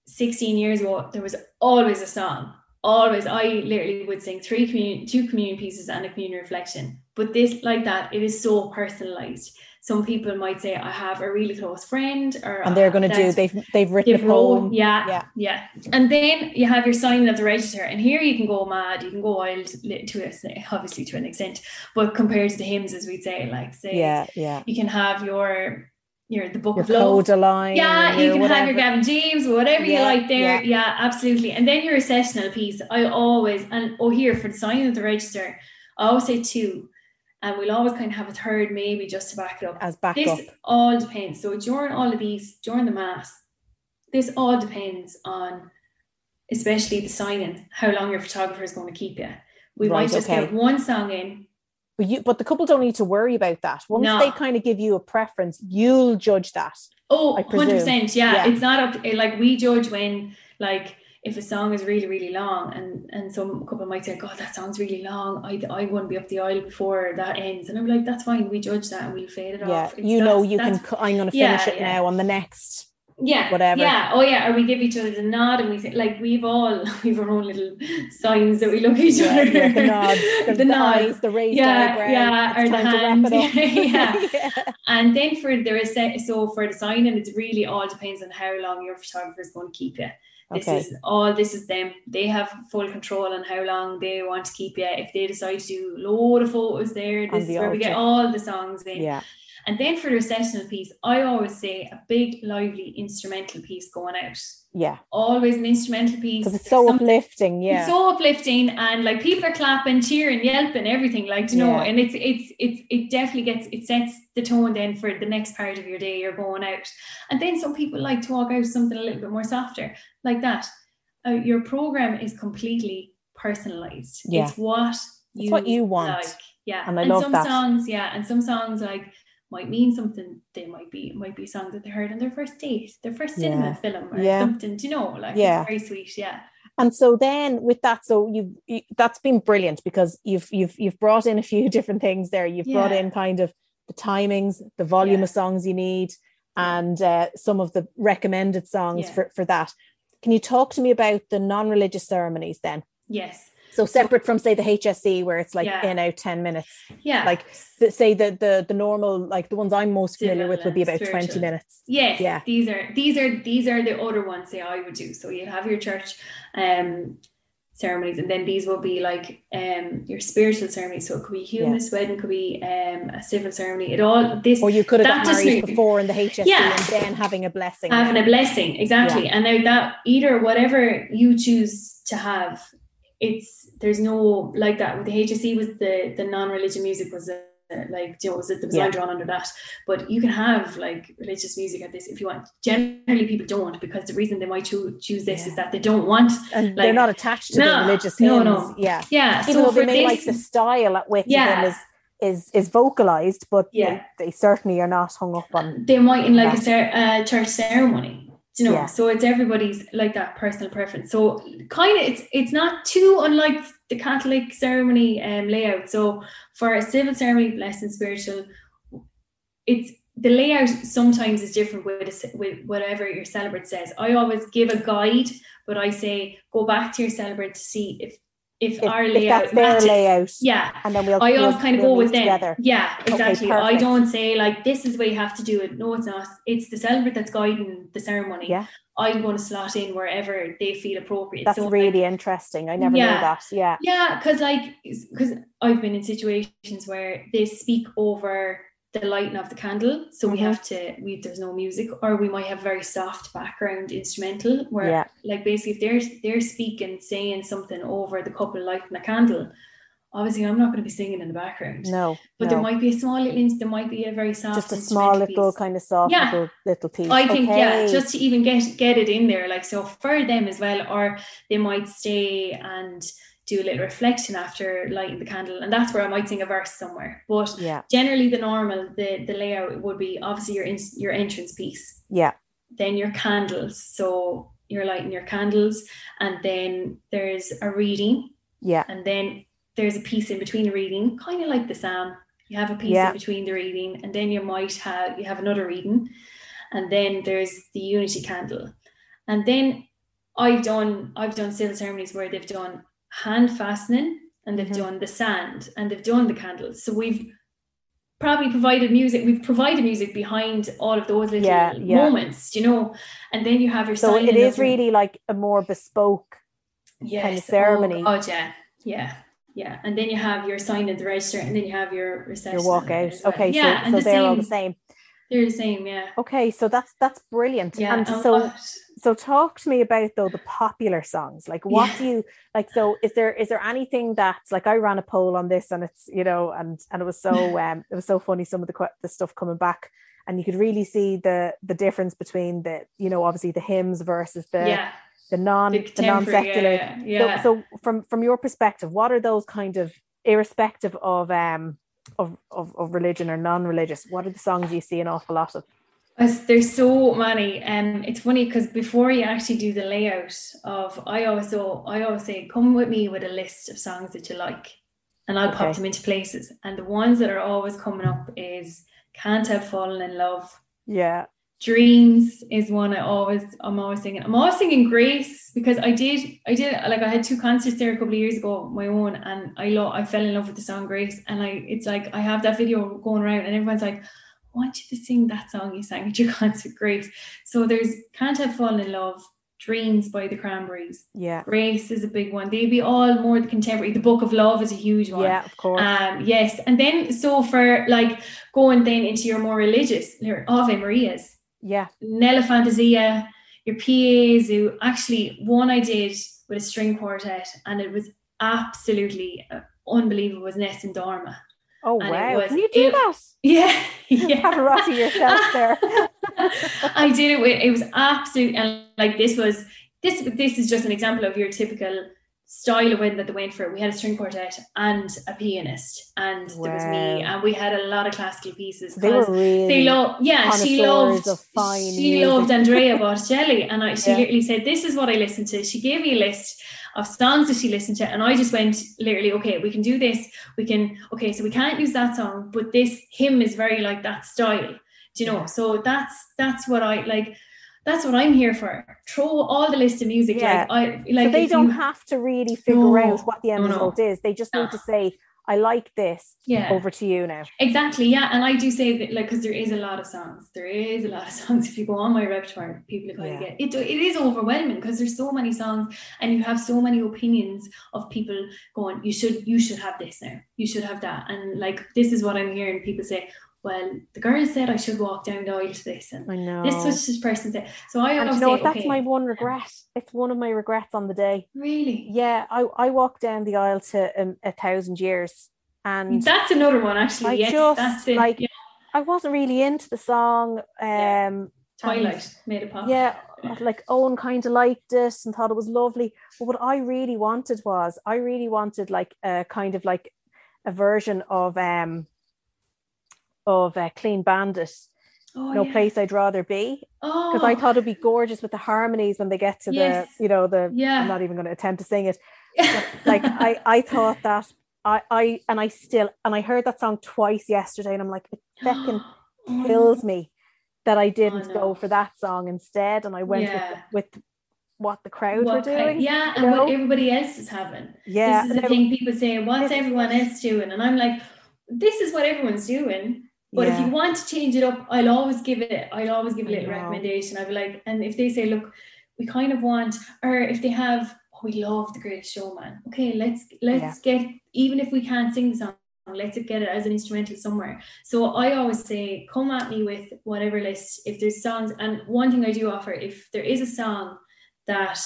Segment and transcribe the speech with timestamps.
[0.07, 2.55] 16 years ago, there was always a song.
[2.89, 6.85] Always, I literally would sing three communion, two communion pieces and a communion reflection.
[7.15, 9.59] But this, like that, it is so personalized.
[9.83, 13.15] Some people might say, "I have a really close friend," or And they're going to
[13.23, 14.73] do they've they've written a poem.
[14.73, 15.25] yeah, Yeah.
[15.47, 15.59] yeah,
[15.97, 19.03] And then you have your signing of the register, and here you can go mad,
[19.03, 21.57] you can go wild to a, obviously to an extent,
[21.95, 24.63] but compared to the hymns, as we'd say, like say, Yeah, yeah.
[24.67, 25.91] you can have your
[26.29, 27.01] your the book Your of love,
[27.77, 30.63] yeah, you can have your Gavin James, whatever you like there.
[30.63, 30.85] yeah.
[30.85, 30.97] Yeah.
[30.99, 31.53] absolutely.
[31.53, 32.81] And then your recessional piece.
[32.91, 35.59] I always and oh here for the signing of the register,
[35.97, 36.89] I always say two,
[37.43, 39.79] and we'll always kind of have a third maybe just to back it up.
[39.81, 40.17] as backup.
[40.37, 41.41] This all depends.
[41.41, 43.33] So during all of these, during the mass,
[44.13, 45.71] this all depends on,
[46.53, 49.29] especially the signing, how long your photographer is going to keep you.
[49.77, 50.43] We Right, might just okay.
[50.43, 51.47] get one song in.
[51.99, 53.85] But you but the couple don't need to worry about that.
[53.89, 54.19] Once No.
[54.21, 56.79] they kind of give you a preference, you'll judge that.
[57.11, 58.15] Oh, I 100%.
[58.15, 58.47] Yeah, Yeah.
[58.47, 62.31] It's not up to, like we judge when like if a song is really, really
[62.31, 65.45] long and and some couple might say, God, that song's really long.
[65.45, 67.69] I I won't be up the aisle before that ends.
[67.69, 68.49] And I'm like, that's fine.
[68.49, 69.71] We judge that and we'll fade it Yeah.
[69.83, 69.93] off.
[69.95, 71.93] It's- You know you can I'm gonna Yeah, finish it yeah.
[71.95, 72.87] now on the next
[73.21, 73.81] yeah whatever.
[73.81, 76.45] yeah oh yeah or we give each other the nod and we say like we've
[76.45, 77.77] all we've our own little
[78.11, 80.99] signs that we look at each yeah, other yeah, the nods, the, the the nods.
[80.99, 82.09] eyes, the raised Yeah, eyebrow.
[82.09, 84.35] yeah, it's or the time to wrap it hands.
[84.35, 84.65] up.
[84.67, 84.73] Yeah.
[84.87, 88.31] and then for the rece- so for the sign and it really all depends on
[88.31, 90.09] how long your photographer is going to keep you
[90.53, 90.79] this Okay.
[90.79, 94.53] is all this is them they have full control on how long they want to
[94.53, 97.59] keep you if they decide to do a load of photos there this the is
[97.59, 99.21] where we get all the songs in yeah.
[99.69, 104.15] And then for the recessional piece, I always say a big, lively instrumental piece going
[104.17, 104.39] out.
[104.73, 104.97] Yeah.
[105.13, 106.47] Always an instrumental piece.
[106.47, 107.61] Because it's so uplifting.
[107.61, 107.81] Yeah.
[107.81, 111.67] It's so uplifting and like people are clapping, cheering, yelping, everything, like you yeah.
[111.67, 115.27] know, and it's it's it's it definitely gets it sets the tone then for the
[115.27, 116.91] next part of your day you're going out.
[117.31, 120.41] And then some people like to walk out something a little bit more softer, like
[120.41, 120.67] that.
[121.27, 124.23] Uh, your program is completely personalized.
[124.25, 124.49] Yeah.
[124.49, 124.97] It's what
[125.35, 126.25] you it's what you want.
[126.25, 126.35] Like.
[126.65, 126.85] Yeah.
[126.87, 127.47] And I and love some that.
[127.47, 129.13] songs, yeah, and some songs like
[129.51, 130.41] might mean something.
[130.55, 133.37] They might be might be songs that they heard on their first date, their first
[133.37, 133.75] cinema yeah.
[133.75, 134.41] film, or yeah.
[134.41, 134.77] something.
[134.77, 135.11] Do you know?
[135.13, 135.65] Like yeah.
[135.65, 136.17] very sweet.
[136.17, 136.41] Yeah.
[136.77, 140.99] And so then with that, so you've you, that's been brilliant because you've you've you've
[141.01, 142.47] brought in a few different things there.
[142.47, 142.75] You've yeah.
[142.75, 143.53] brought in kind of
[143.89, 146.13] the timings, the volume of songs you need,
[146.57, 149.73] and uh, some of the recommended songs for, for that.
[150.23, 152.83] Can you talk to me about the non-religious ceremonies then?
[153.09, 153.51] Yes.
[153.73, 155.87] So separate from say the HSE where it's like Yeah.
[155.87, 156.69] in out 10 minutes.
[157.03, 157.25] Yeah.
[157.25, 157.45] Like
[157.79, 160.75] the, say the the the normal like the ones I'm most familiar Civil with would
[160.75, 161.83] be about 20 minutes.
[161.87, 162.41] Yes, Yeah.
[162.45, 165.15] these are these are these are the other ones that I would do.
[165.15, 166.17] So you have your church
[166.55, 167.19] um
[167.75, 171.07] ceremonies and then these will be like um your spiritual ceremonies.
[171.07, 173.93] So it could be a humanist wedding, could be um a civil ceremony.
[173.93, 176.75] It all this Or you could have got married before in the HSE Yeah.
[176.77, 177.93] and then having a blessing.
[177.93, 179.29] having a blessing, exactly.
[179.29, 182.61] And now that either whatever you choose to have,
[183.21, 187.41] it's there's no like that with the HSE was the the non-religion music was a
[187.91, 188.89] like you know, was it the was Yeah.
[188.89, 189.47] drawn under that
[189.87, 193.79] but you can have like religious music at this if you want generally people don't
[193.79, 195.49] because the reason they might choo- choose this Yeah.
[195.49, 198.31] is that they don't want and they're not attached to the No, religious hymns.
[198.31, 198.75] no, no.
[198.79, 199.03] Yeah.
[199.11, 201.47] yeah Even so though they may like the style at which Yeah.
[201.63, 201.77] them is
[202.21, 204.03] is is vocalized, but Yeah.
[204.19, 207.23] they, they certainly are not hung up on they might in like a cer- uh,
[207.25, 208.28] church ceremony
[208.59, 208.87] you know Yeah.
[208.87, 211.11] so it's everybody's like that personal preference.
[211.11, 215.89] So kind of it's it's not too unlike the catholic ceremony um, layout.
[215.91, 216.23] So
[216.55, 218.47] for a civil ceremony less than spiritual
[219.67, 223.93] it's the layout sometimes is different with, a with whatever your celebrant says.
[223.99, 225.31] I always give a guide
[225.69, 228.17] but i say go back to your celebrant to see if
[228.61, 229.89] if, if, our if layout that's their matches.
[229.89, 230.33] layout.
[230.41, 232.23] yeah And then we'll I we'll- always kind of we'll go with them.
[232.23, 232.57] together.
[232.59, 233.53] Yeah, Okay, exactly.
[233.53, 235.79] I don't say like this is the way you have to do it.
[235.79, 236.27] No, it's not.
[236.47, 238.49] It's the celebrant that's guiding the ceremony.
[238.49, 238.67] Yeah.
[239.01, 241.45] I'm going to slot in wherever they feel appropriate.
[241.45, 242.69] That's So, like, really interesting.
[242.69, 243.45] I never knew that.
[243.53, 243.77] Yeah.
[243.81, 248.61] yeah, because like because I've been in situations where they speak over
[248.95, 250.47] the lighting of the candle, so we Mhm.
[250.49, 254.89] have to we there's no music, or we might have very soft background instrumental where
[254.91, 255.05] Yeah.
[255.25, 259.45] like basically if they're they're speaking saying something over the couple lighting the candle,
[260.15, 261.85] obviously I'm not going to be singing in the background.
[261.91, 262.17] No.
[262.39, 262.51] But no.
[262.51, 265.19] there might be a small little, there might be a very soft, just a small
[265.19, 265.59] little piece.
[265.59, 266.31] kind of soft Yeah.
[266.33, 267.11] little little piece.
[267.11, 270.49] I think yeah, just to even get get it in there, like so for them
[270.49, 271.19] as well, or
[271.51, 273.03] they might stay and
[273.49, 276.47] do a little reflection after lighting the candle, and that's where I might sing a
[276.47, 277.25] verse somewhere.
[277.29, 277.83] But yeah.
[277.91, 282.33] generally, the normal the the layout would be obviously your in, your entrance piece, Yeah.
[282.71, 283.83] then your candles.
[283.83, 285.83] So you're lighting your candles,
[286.21, 288.29] and then there's a reading,
[288.61, 288.85] Yeah.
[288.89, 289.45] and then
[289.77, 292.15] there's a piece in between the reading, kind of like the psalm.
[292.49, 293.09] You have a piece Yeah.
[293.09, 296.09] in between the reading, and then you might have you have another reading,
[296.73, 298.75] and then there's the unity candle,
[299.27, 299.85] and then
[300.37, 304.77] I've done I've done civil ceremonies where they've done hand fastening and they've Mhm.
[304.77, 306.83] done the sand and they've done the candles.
[306.85, 307.33] So we've
[308.21, 309.25] probably provided music.
[309.25, 311.97] We've provided music behind all of those little Yeah, yeah.
[311.97, 312.95] moments, you know.
[313.33, 316.37] And then you have your So it is really like a more bespoke
[317.01, 317.23] yes.
[317.23, 318.03] kind of ceremony.
[318.05, 318.53] Oh, yeah,
[318.85, 319.15] yeah,
[319.55, 319.79] yeah.
[319.85, 322.61] And then you have your sign at the register, and then you have your reception.
[322.61, 323.13] your walkout.
[323.23, 323.33] well.
[323.33, 324.75] Okay, yeah, so so the they're same, all the same.
[325.31, 326.07] They're the same, yeah.
[326.19, 327.77] Okay, so that's that's brilliant.
[327.79, 327.95] Yeah.
[327.95, 328.51] and and so
[328.99, 331.99] so talk to me about though the popular songs like what Yeah.
[331.99, 335.37] do you like so is there is there anything that's like i ran a poll
[335.37, 338.19] on this and it's you know and and it was so um it was so
[338.19, 339.91] funny some of the the stuff coming back
[340.27, 344.03] and you could really see the the difference between the you know obviously the hymns
[344.03, 344.91] versus the yeah,
[345.31, 347.43] the non the, the non-secular yeah, yeah.
[347.43, 349.93] so, so from from your perspective what are those kind of
[350.25, 351.79] irrespective of um
[352.19, 355.55] of, of, of religion or non-religious what are the songs you see an awful lot
[355.55, 355.65] of
[356.19, 361.27] there's so many, and it's funny because before you actually do the layout of, I
[361.27, 364.37] always so I always say, come with me with a list of songs that you
[364.37, 364.67] like,
[365.29, 365.59] and I'll Okay.
[365.59, 366.53] pop them into places.
[366.65, 368.85] And the ones that are always coming up is
[369.15, 370.53] "Can't Help Falling in Love,"
[370.87, 371.27] yeah
[371.63, 374.23] "Dreams" is one I always I'm always singing.
[374.25, 377.93] I'm always singing "Grace" because I did I did like I had two concerts there
[377.93, 380.57] a couple of years ago, my own, and I love I fell in love with
[380.57, 383.83] the song "Grace," and I it's like I have that video going around, and everyone's
[383.83, 384.03] like.
[384.59, 387.09] Want you to sing that song you sang at your concert, Grace.
[387.45, 389.23] So there's Can't Help Falling in Love,
[389.61, 391.07] Dreams by the Cranberries.
[391.15, 391.45] Yeah.
[391.45, 392.51] Grace is a big one.
[392.51, 393.93] They'd be all more the contemporary.
[393.93, 395.23] The Book of Love is a huge one.
[395.23, 395.81] Yeah, of course.
[395.81, 396.61] Um, yes.
[396.67, 398.21] And then so for like
[398.53, 400.17] going then into your more religious
[400.49, 401.37] Ave Marias.
[401.61, 401.87] Yeah.
[402.01, 403.29] Nella Fantasia,
[403.65, 406.17] your PAs who actually one I did
[406.49, 411.37] with a string quartet and it was absolutely uh, unbelievable was Nessun Dorma.
[411.85, 412.37] Oh wow!
[412.37, 413.15] was- Can you do it- that?
[413.43, 413.85] Yeah.
[414.09, 414.43] yeah.
[414.43, 415.79] Pavarotti yourself there.
[416.97, 419.65] I did it with it was absolute and like this was
[420.03, 422.09] this this is just an example of your typical
[422.51, 423.71] style of wedding that they went for.
[423.71, 427.75] We had a string quartet and a pianist and there was me and we had
[427.79, 428.95] a lot of classical pieces.
[428.95, 429.69] They were really.
[429.69, 431.27] they love yeah she loved
[431.95, 432.27] she music.
[432.29, 434.17] loved Andrea Botticelli and I, she Yeah.
[434.19, 436.63] literally said this is what I listened to she gave me a list
[436.97, 439.99] of songs that she listened to and I just went literally okay we can do
[439.99, 440.19] this
[440.57, 444.03] we can okay so we can't use that song but this hymn is very like
[444.05, 444.73] that style
[445.15, 447.37] do you know so that's that's what I like
[447.87, 450.67] that's what I'm here for throw all the list of music Yeah.
[450.69, 453.13] like I like so they don't you- have to really figure No.
[453.13, 453.75] out what the end No, no.
[453.75, 454.21] result is.
[454.21, 455.03] They just need to say,
[455.53, 456.23] "I like this."
[456.55, 457.45] yeah Over to you now.
[457.67, 460.51] Exactly, yeah, and I do say that, like, because there is a lot of songs.
[460.57, 461.63] There is a lot of songs.
[461.71, 463.45] If you go on my repertoire, people are going Yeah.
[463.57, 463.75] get it.
[463.95, 465.87] It is overwhelming because there's so many songs,
[466.21, 467.61] and you have so many opinions
[467.97, 468.39] of people
[468.79, 468.97] going.
[469.09, 470.37] You should, you should have this now.
[470.61, 473.21] You should have that, and like this is what I'm hearing people say.
[473.63, 476.63] Well, the girl said I should walk down the aisle to this, and I know.
[476.63, 477.71] this was this person said.
[477.89, 478.63] So I and you know say, what?
[478.63, 479.71] That's okay, my one regret.
[479.97, 481.49] It's one of my regrets on the day.
[481.55, 482.07] really.
[482.11, 485.51] Yeah, I, I walked down the aisle to um, a thousand years,
[485.85, 487.31] and That's another one, actually.
[487.31, 488.17] I yes, just, that's it.
[488.17, 488.47] like, yeah.
[488.95, 490.61] I wasn't really into the song.
[490.81, 491.27] Yeah.
[491.29, 491.51] Um,
[491.81, 492.89] Twilight made it pop.
[492.89, 493.17] yeah,
[493.61, 496.13] like Owen kind of liked it and thought it was lovely.
[496.39, 500.13] But what I really wanted was, I really wanted like a kind of like
[500.65, 502.07] a version of um
[503.49, 504.71] of uh, Clean Bandit,
[505.35, 505.73] Oh, No yeah.
[505.73, 509.29] Place I'd Rather Be, Oh, because I thought it'd be gorgeous with the harmonies when
[509.29, 510.09] they get to Yes.
[510.19, 510.71] the, you know, the.
[510.75, 511.01] Yeah.
[511.01, 512.19] I'm not even going to attempt to sing it.
[513.07, 514.47] Like I, I thought that.
[514.85, 518.27] I, I and I still and I heard that song twice yesterday and I'm like
[518.33, 519.01] it fucking
[519.49, 520.31] Oh, kills me
[520.87, 521.55] that I didn't no.
[521.55, 523.83] go for that song instead and I went Yeah.
[523.93, 524.23] with, with
[524.79, 526.01] what the crowd what were kind- doing.
[526.01, 527.89] yeah, and what everybody else is having.
[528.07, 530.71] Yeah, this is the thing people say, what's everyone else doing?
[530.73, 531.21] And I'm like,
[531.69, 533.25] this is what everyone's doing.
[533.53, 536.49] But if you want to change it up, I'll always give it, I'll always give
[536.49, 537.39] a little recommendation.
[537.39, 538.73] I'll be like, and if they say, look,
[539.19, 542.81] we kind of want, or if they have, oh, we love the greatest showman.
[542.89, 545.75] Okay, let's let's get, even if we can't sing the song,
[546.13, 547.81] let's get it as an instrumental somewhere.
[548.05, 551.03] So I always say, come at me with whatever list.
[551.07, 554.19] If there's songs, and one thing I do offer, if there is a song
[554.67, 555.01] that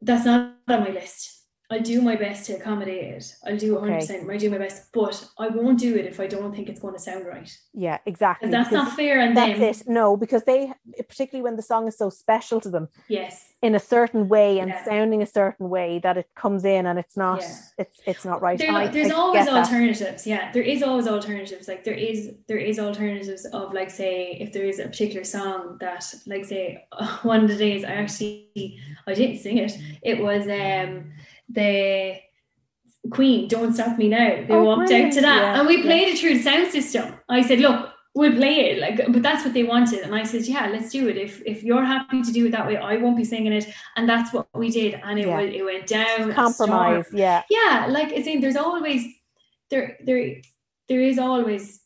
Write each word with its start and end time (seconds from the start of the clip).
that's 0.00 0.24
not 0.24 0.56
on 0.68 0.80
my 0.80 0.90
list. 0.90 1.39
I'll 1.72 1.80
do 1.80 2.02
my 2.02 2.16
best 2.16 2.46
to 2.46 2.54
accommodate 2.54 3.04
it. 3.14 3.34
I'll 3.46 3.56
do 3.56 3.76
100%. 3.76 4.28
I'll 4.28 4.38
do 4.38 4.50
my 4.50 4.58
best, 4.58 4.92
but 4.92 5.24
I 5.38 5.46
won't 5.48 5.78
do 5.78 5.94
it 5.94 6.04
if 6.04 6.18
I 6.18 6.26
don't 6.26 6.52
think 6.52 6.68
it's 6.68 6.80
going 6.80 6.94
to 6.94 7.00
sound 7.00 7.26
right. 7.26 7.48
yeah, 7.72 7.98
exactly. 8.06 8.50
That's 8.50 8.72
not 8.72 8.96
fair 8.96 9.20
And 9.20 9.36
that's 9.36 9.60
them. 9.60 9.62
it. 9.62 9.82
No, 9.88 10.16
because 10.16 10.42
they 10.44 10.72
particularly 11.08 11.44
when 11.44 11.54
the 11.54 11.62
song 11.62 11.86
is 11.86 11.96
so 11.96 12.10
special 12.10 12.60
to 12.62 12.70
them 12.70 12.88
Yes. 13.08 13.52
in 13.62 13.76
a 13.76 13.78
certain 13.78 14.28
way 14.28 14.58
and 14.58 14.70
Yeah. 14.70 14.84
sounding 14.84 15.22
a 15.22 15.26
certain 15.26 15.68
way 15.70 16.00
that 16.00 16.16
it 16.16 16.26
comes 16.34 16.64
in 16.64 16.86
and 16.86 16.98
it's 16.98 17.16
not 17.16 17.40
Yeah. 17.40 17.54
it's 17.78 18.00
it's 18.04 18.24
not 18.24 18.42
right. 18.42 18.58
There, 18.58 18.72
I- 18.72 18.88
there's 18.88 19.12
I 19.12 19.14
always 19.14 19.44
get 19.44 19.52
that. 19.52 19.64
alternatives. 19.64 20.26
Yeah, 20.26 20.50
there 20.52 20.62
is 20.64 20.82
always 20.82 21.06
alternatives. 21.06 21.68
Like 21.68 21.84
there 21.84 21.94
is 21.94 22.34
there 22.48 22.58
is 22.58 22.80
alternatives 22.80 23.44
of 23.46 23.72
like 23.72 23.90
say 23.90 24.36
if 24.40 24.52
there 24.52 24.64
is 24.64 24.80
a 24.80 24.84
particular 24.88 25.22
song 25.24 25.76
that 25.80 26.02
like 26.26 26.44
say 26.44 26.84
one 27.22 27.44
of 27.44 27.48
the 27.48 27.56
days 27.56 27.84
I 27.84 27.92
actually 27.92 28.78
I 29.06 29.14
didn't 29.14 29.38
sing 29.38 29.58
it. 29.58 29.72
It 30.02 30.18
was 30.20 30.42
um 30.48 31.12
the 31.50 32.16
Queen, 33.10 33.48
Don't 33.48 33.72
Stop 33.72 33.98
Me 33.98 34.08
Now. 34.08 34.44
They 34.46 34.54
Oh, 34.54 34.64
walked 34.64 34.90
out 34.92 35.12
to 35.12 35.20
that. 35.22 35.42
Yeah, 35.42 35.58
And 35.58 35.68
we 35.68 35.78
yeah. 35.78 35.82
played 35.84 36.08
it 36.08 36.18
through 36.18 36.34
the 36.38 36.42
sound 36.42 36.70
system. 36.70 37.14
I 37.28 37.42
said, 37.42 37.60
look, 37.60 37.90
we'll 38.14 38.34
play 38.36 38.70
it. 38.70 38.78
Like, 38.80 39.12
but 39.12 39.22
that's 39.22 39.44
what 39.44 39.54
they 39.54 39.62
wanted. 39.62 40.00
And 40.00 40.14
I 40.14 40.22
said, 40.24 40.42
yeah, 40.46 40.66
let's 40.68 40.90
do 40.90 41.08
it. 41.08 41.16
If 41.16 41.42
if 41.46 41.62
you're 41.62 41.84
happy 41.84 42.22
to 42.22 42.32
do 42.32 42.46
it 42.46 42.50
that 42.52 42.66
way, 42.66 42.76
I 42.76 42.96
won't 42.98 43.16
be 43.16 43.24
singing 43.24 43.52
it. 43.52 43.66
And 43.96 44.08
that's 44.08 44.32
what 44.32 44.46
we 44.54 44.70
did. 44.70 45.00
And 45.02 45.18
it 45.18 45.26
Yeah. 45.28 45.40
was 45.40 45.50
it 45.54 45.64
went 45.64 45.86
down. 45.86 46.32
compromise. 46.34 47.06
Yeah, 47.12 47.42
Yeah, 47.50 47.86
like 47.88 48.12
it's 48.12 48.28
in 48.28 48.40
there's 48.40 48.56
always 48.56 49.02
there 49.70 49.96
there 50.04 50.36
there 50.88 51.00
is 51.00 51.18
always 51.18 51.80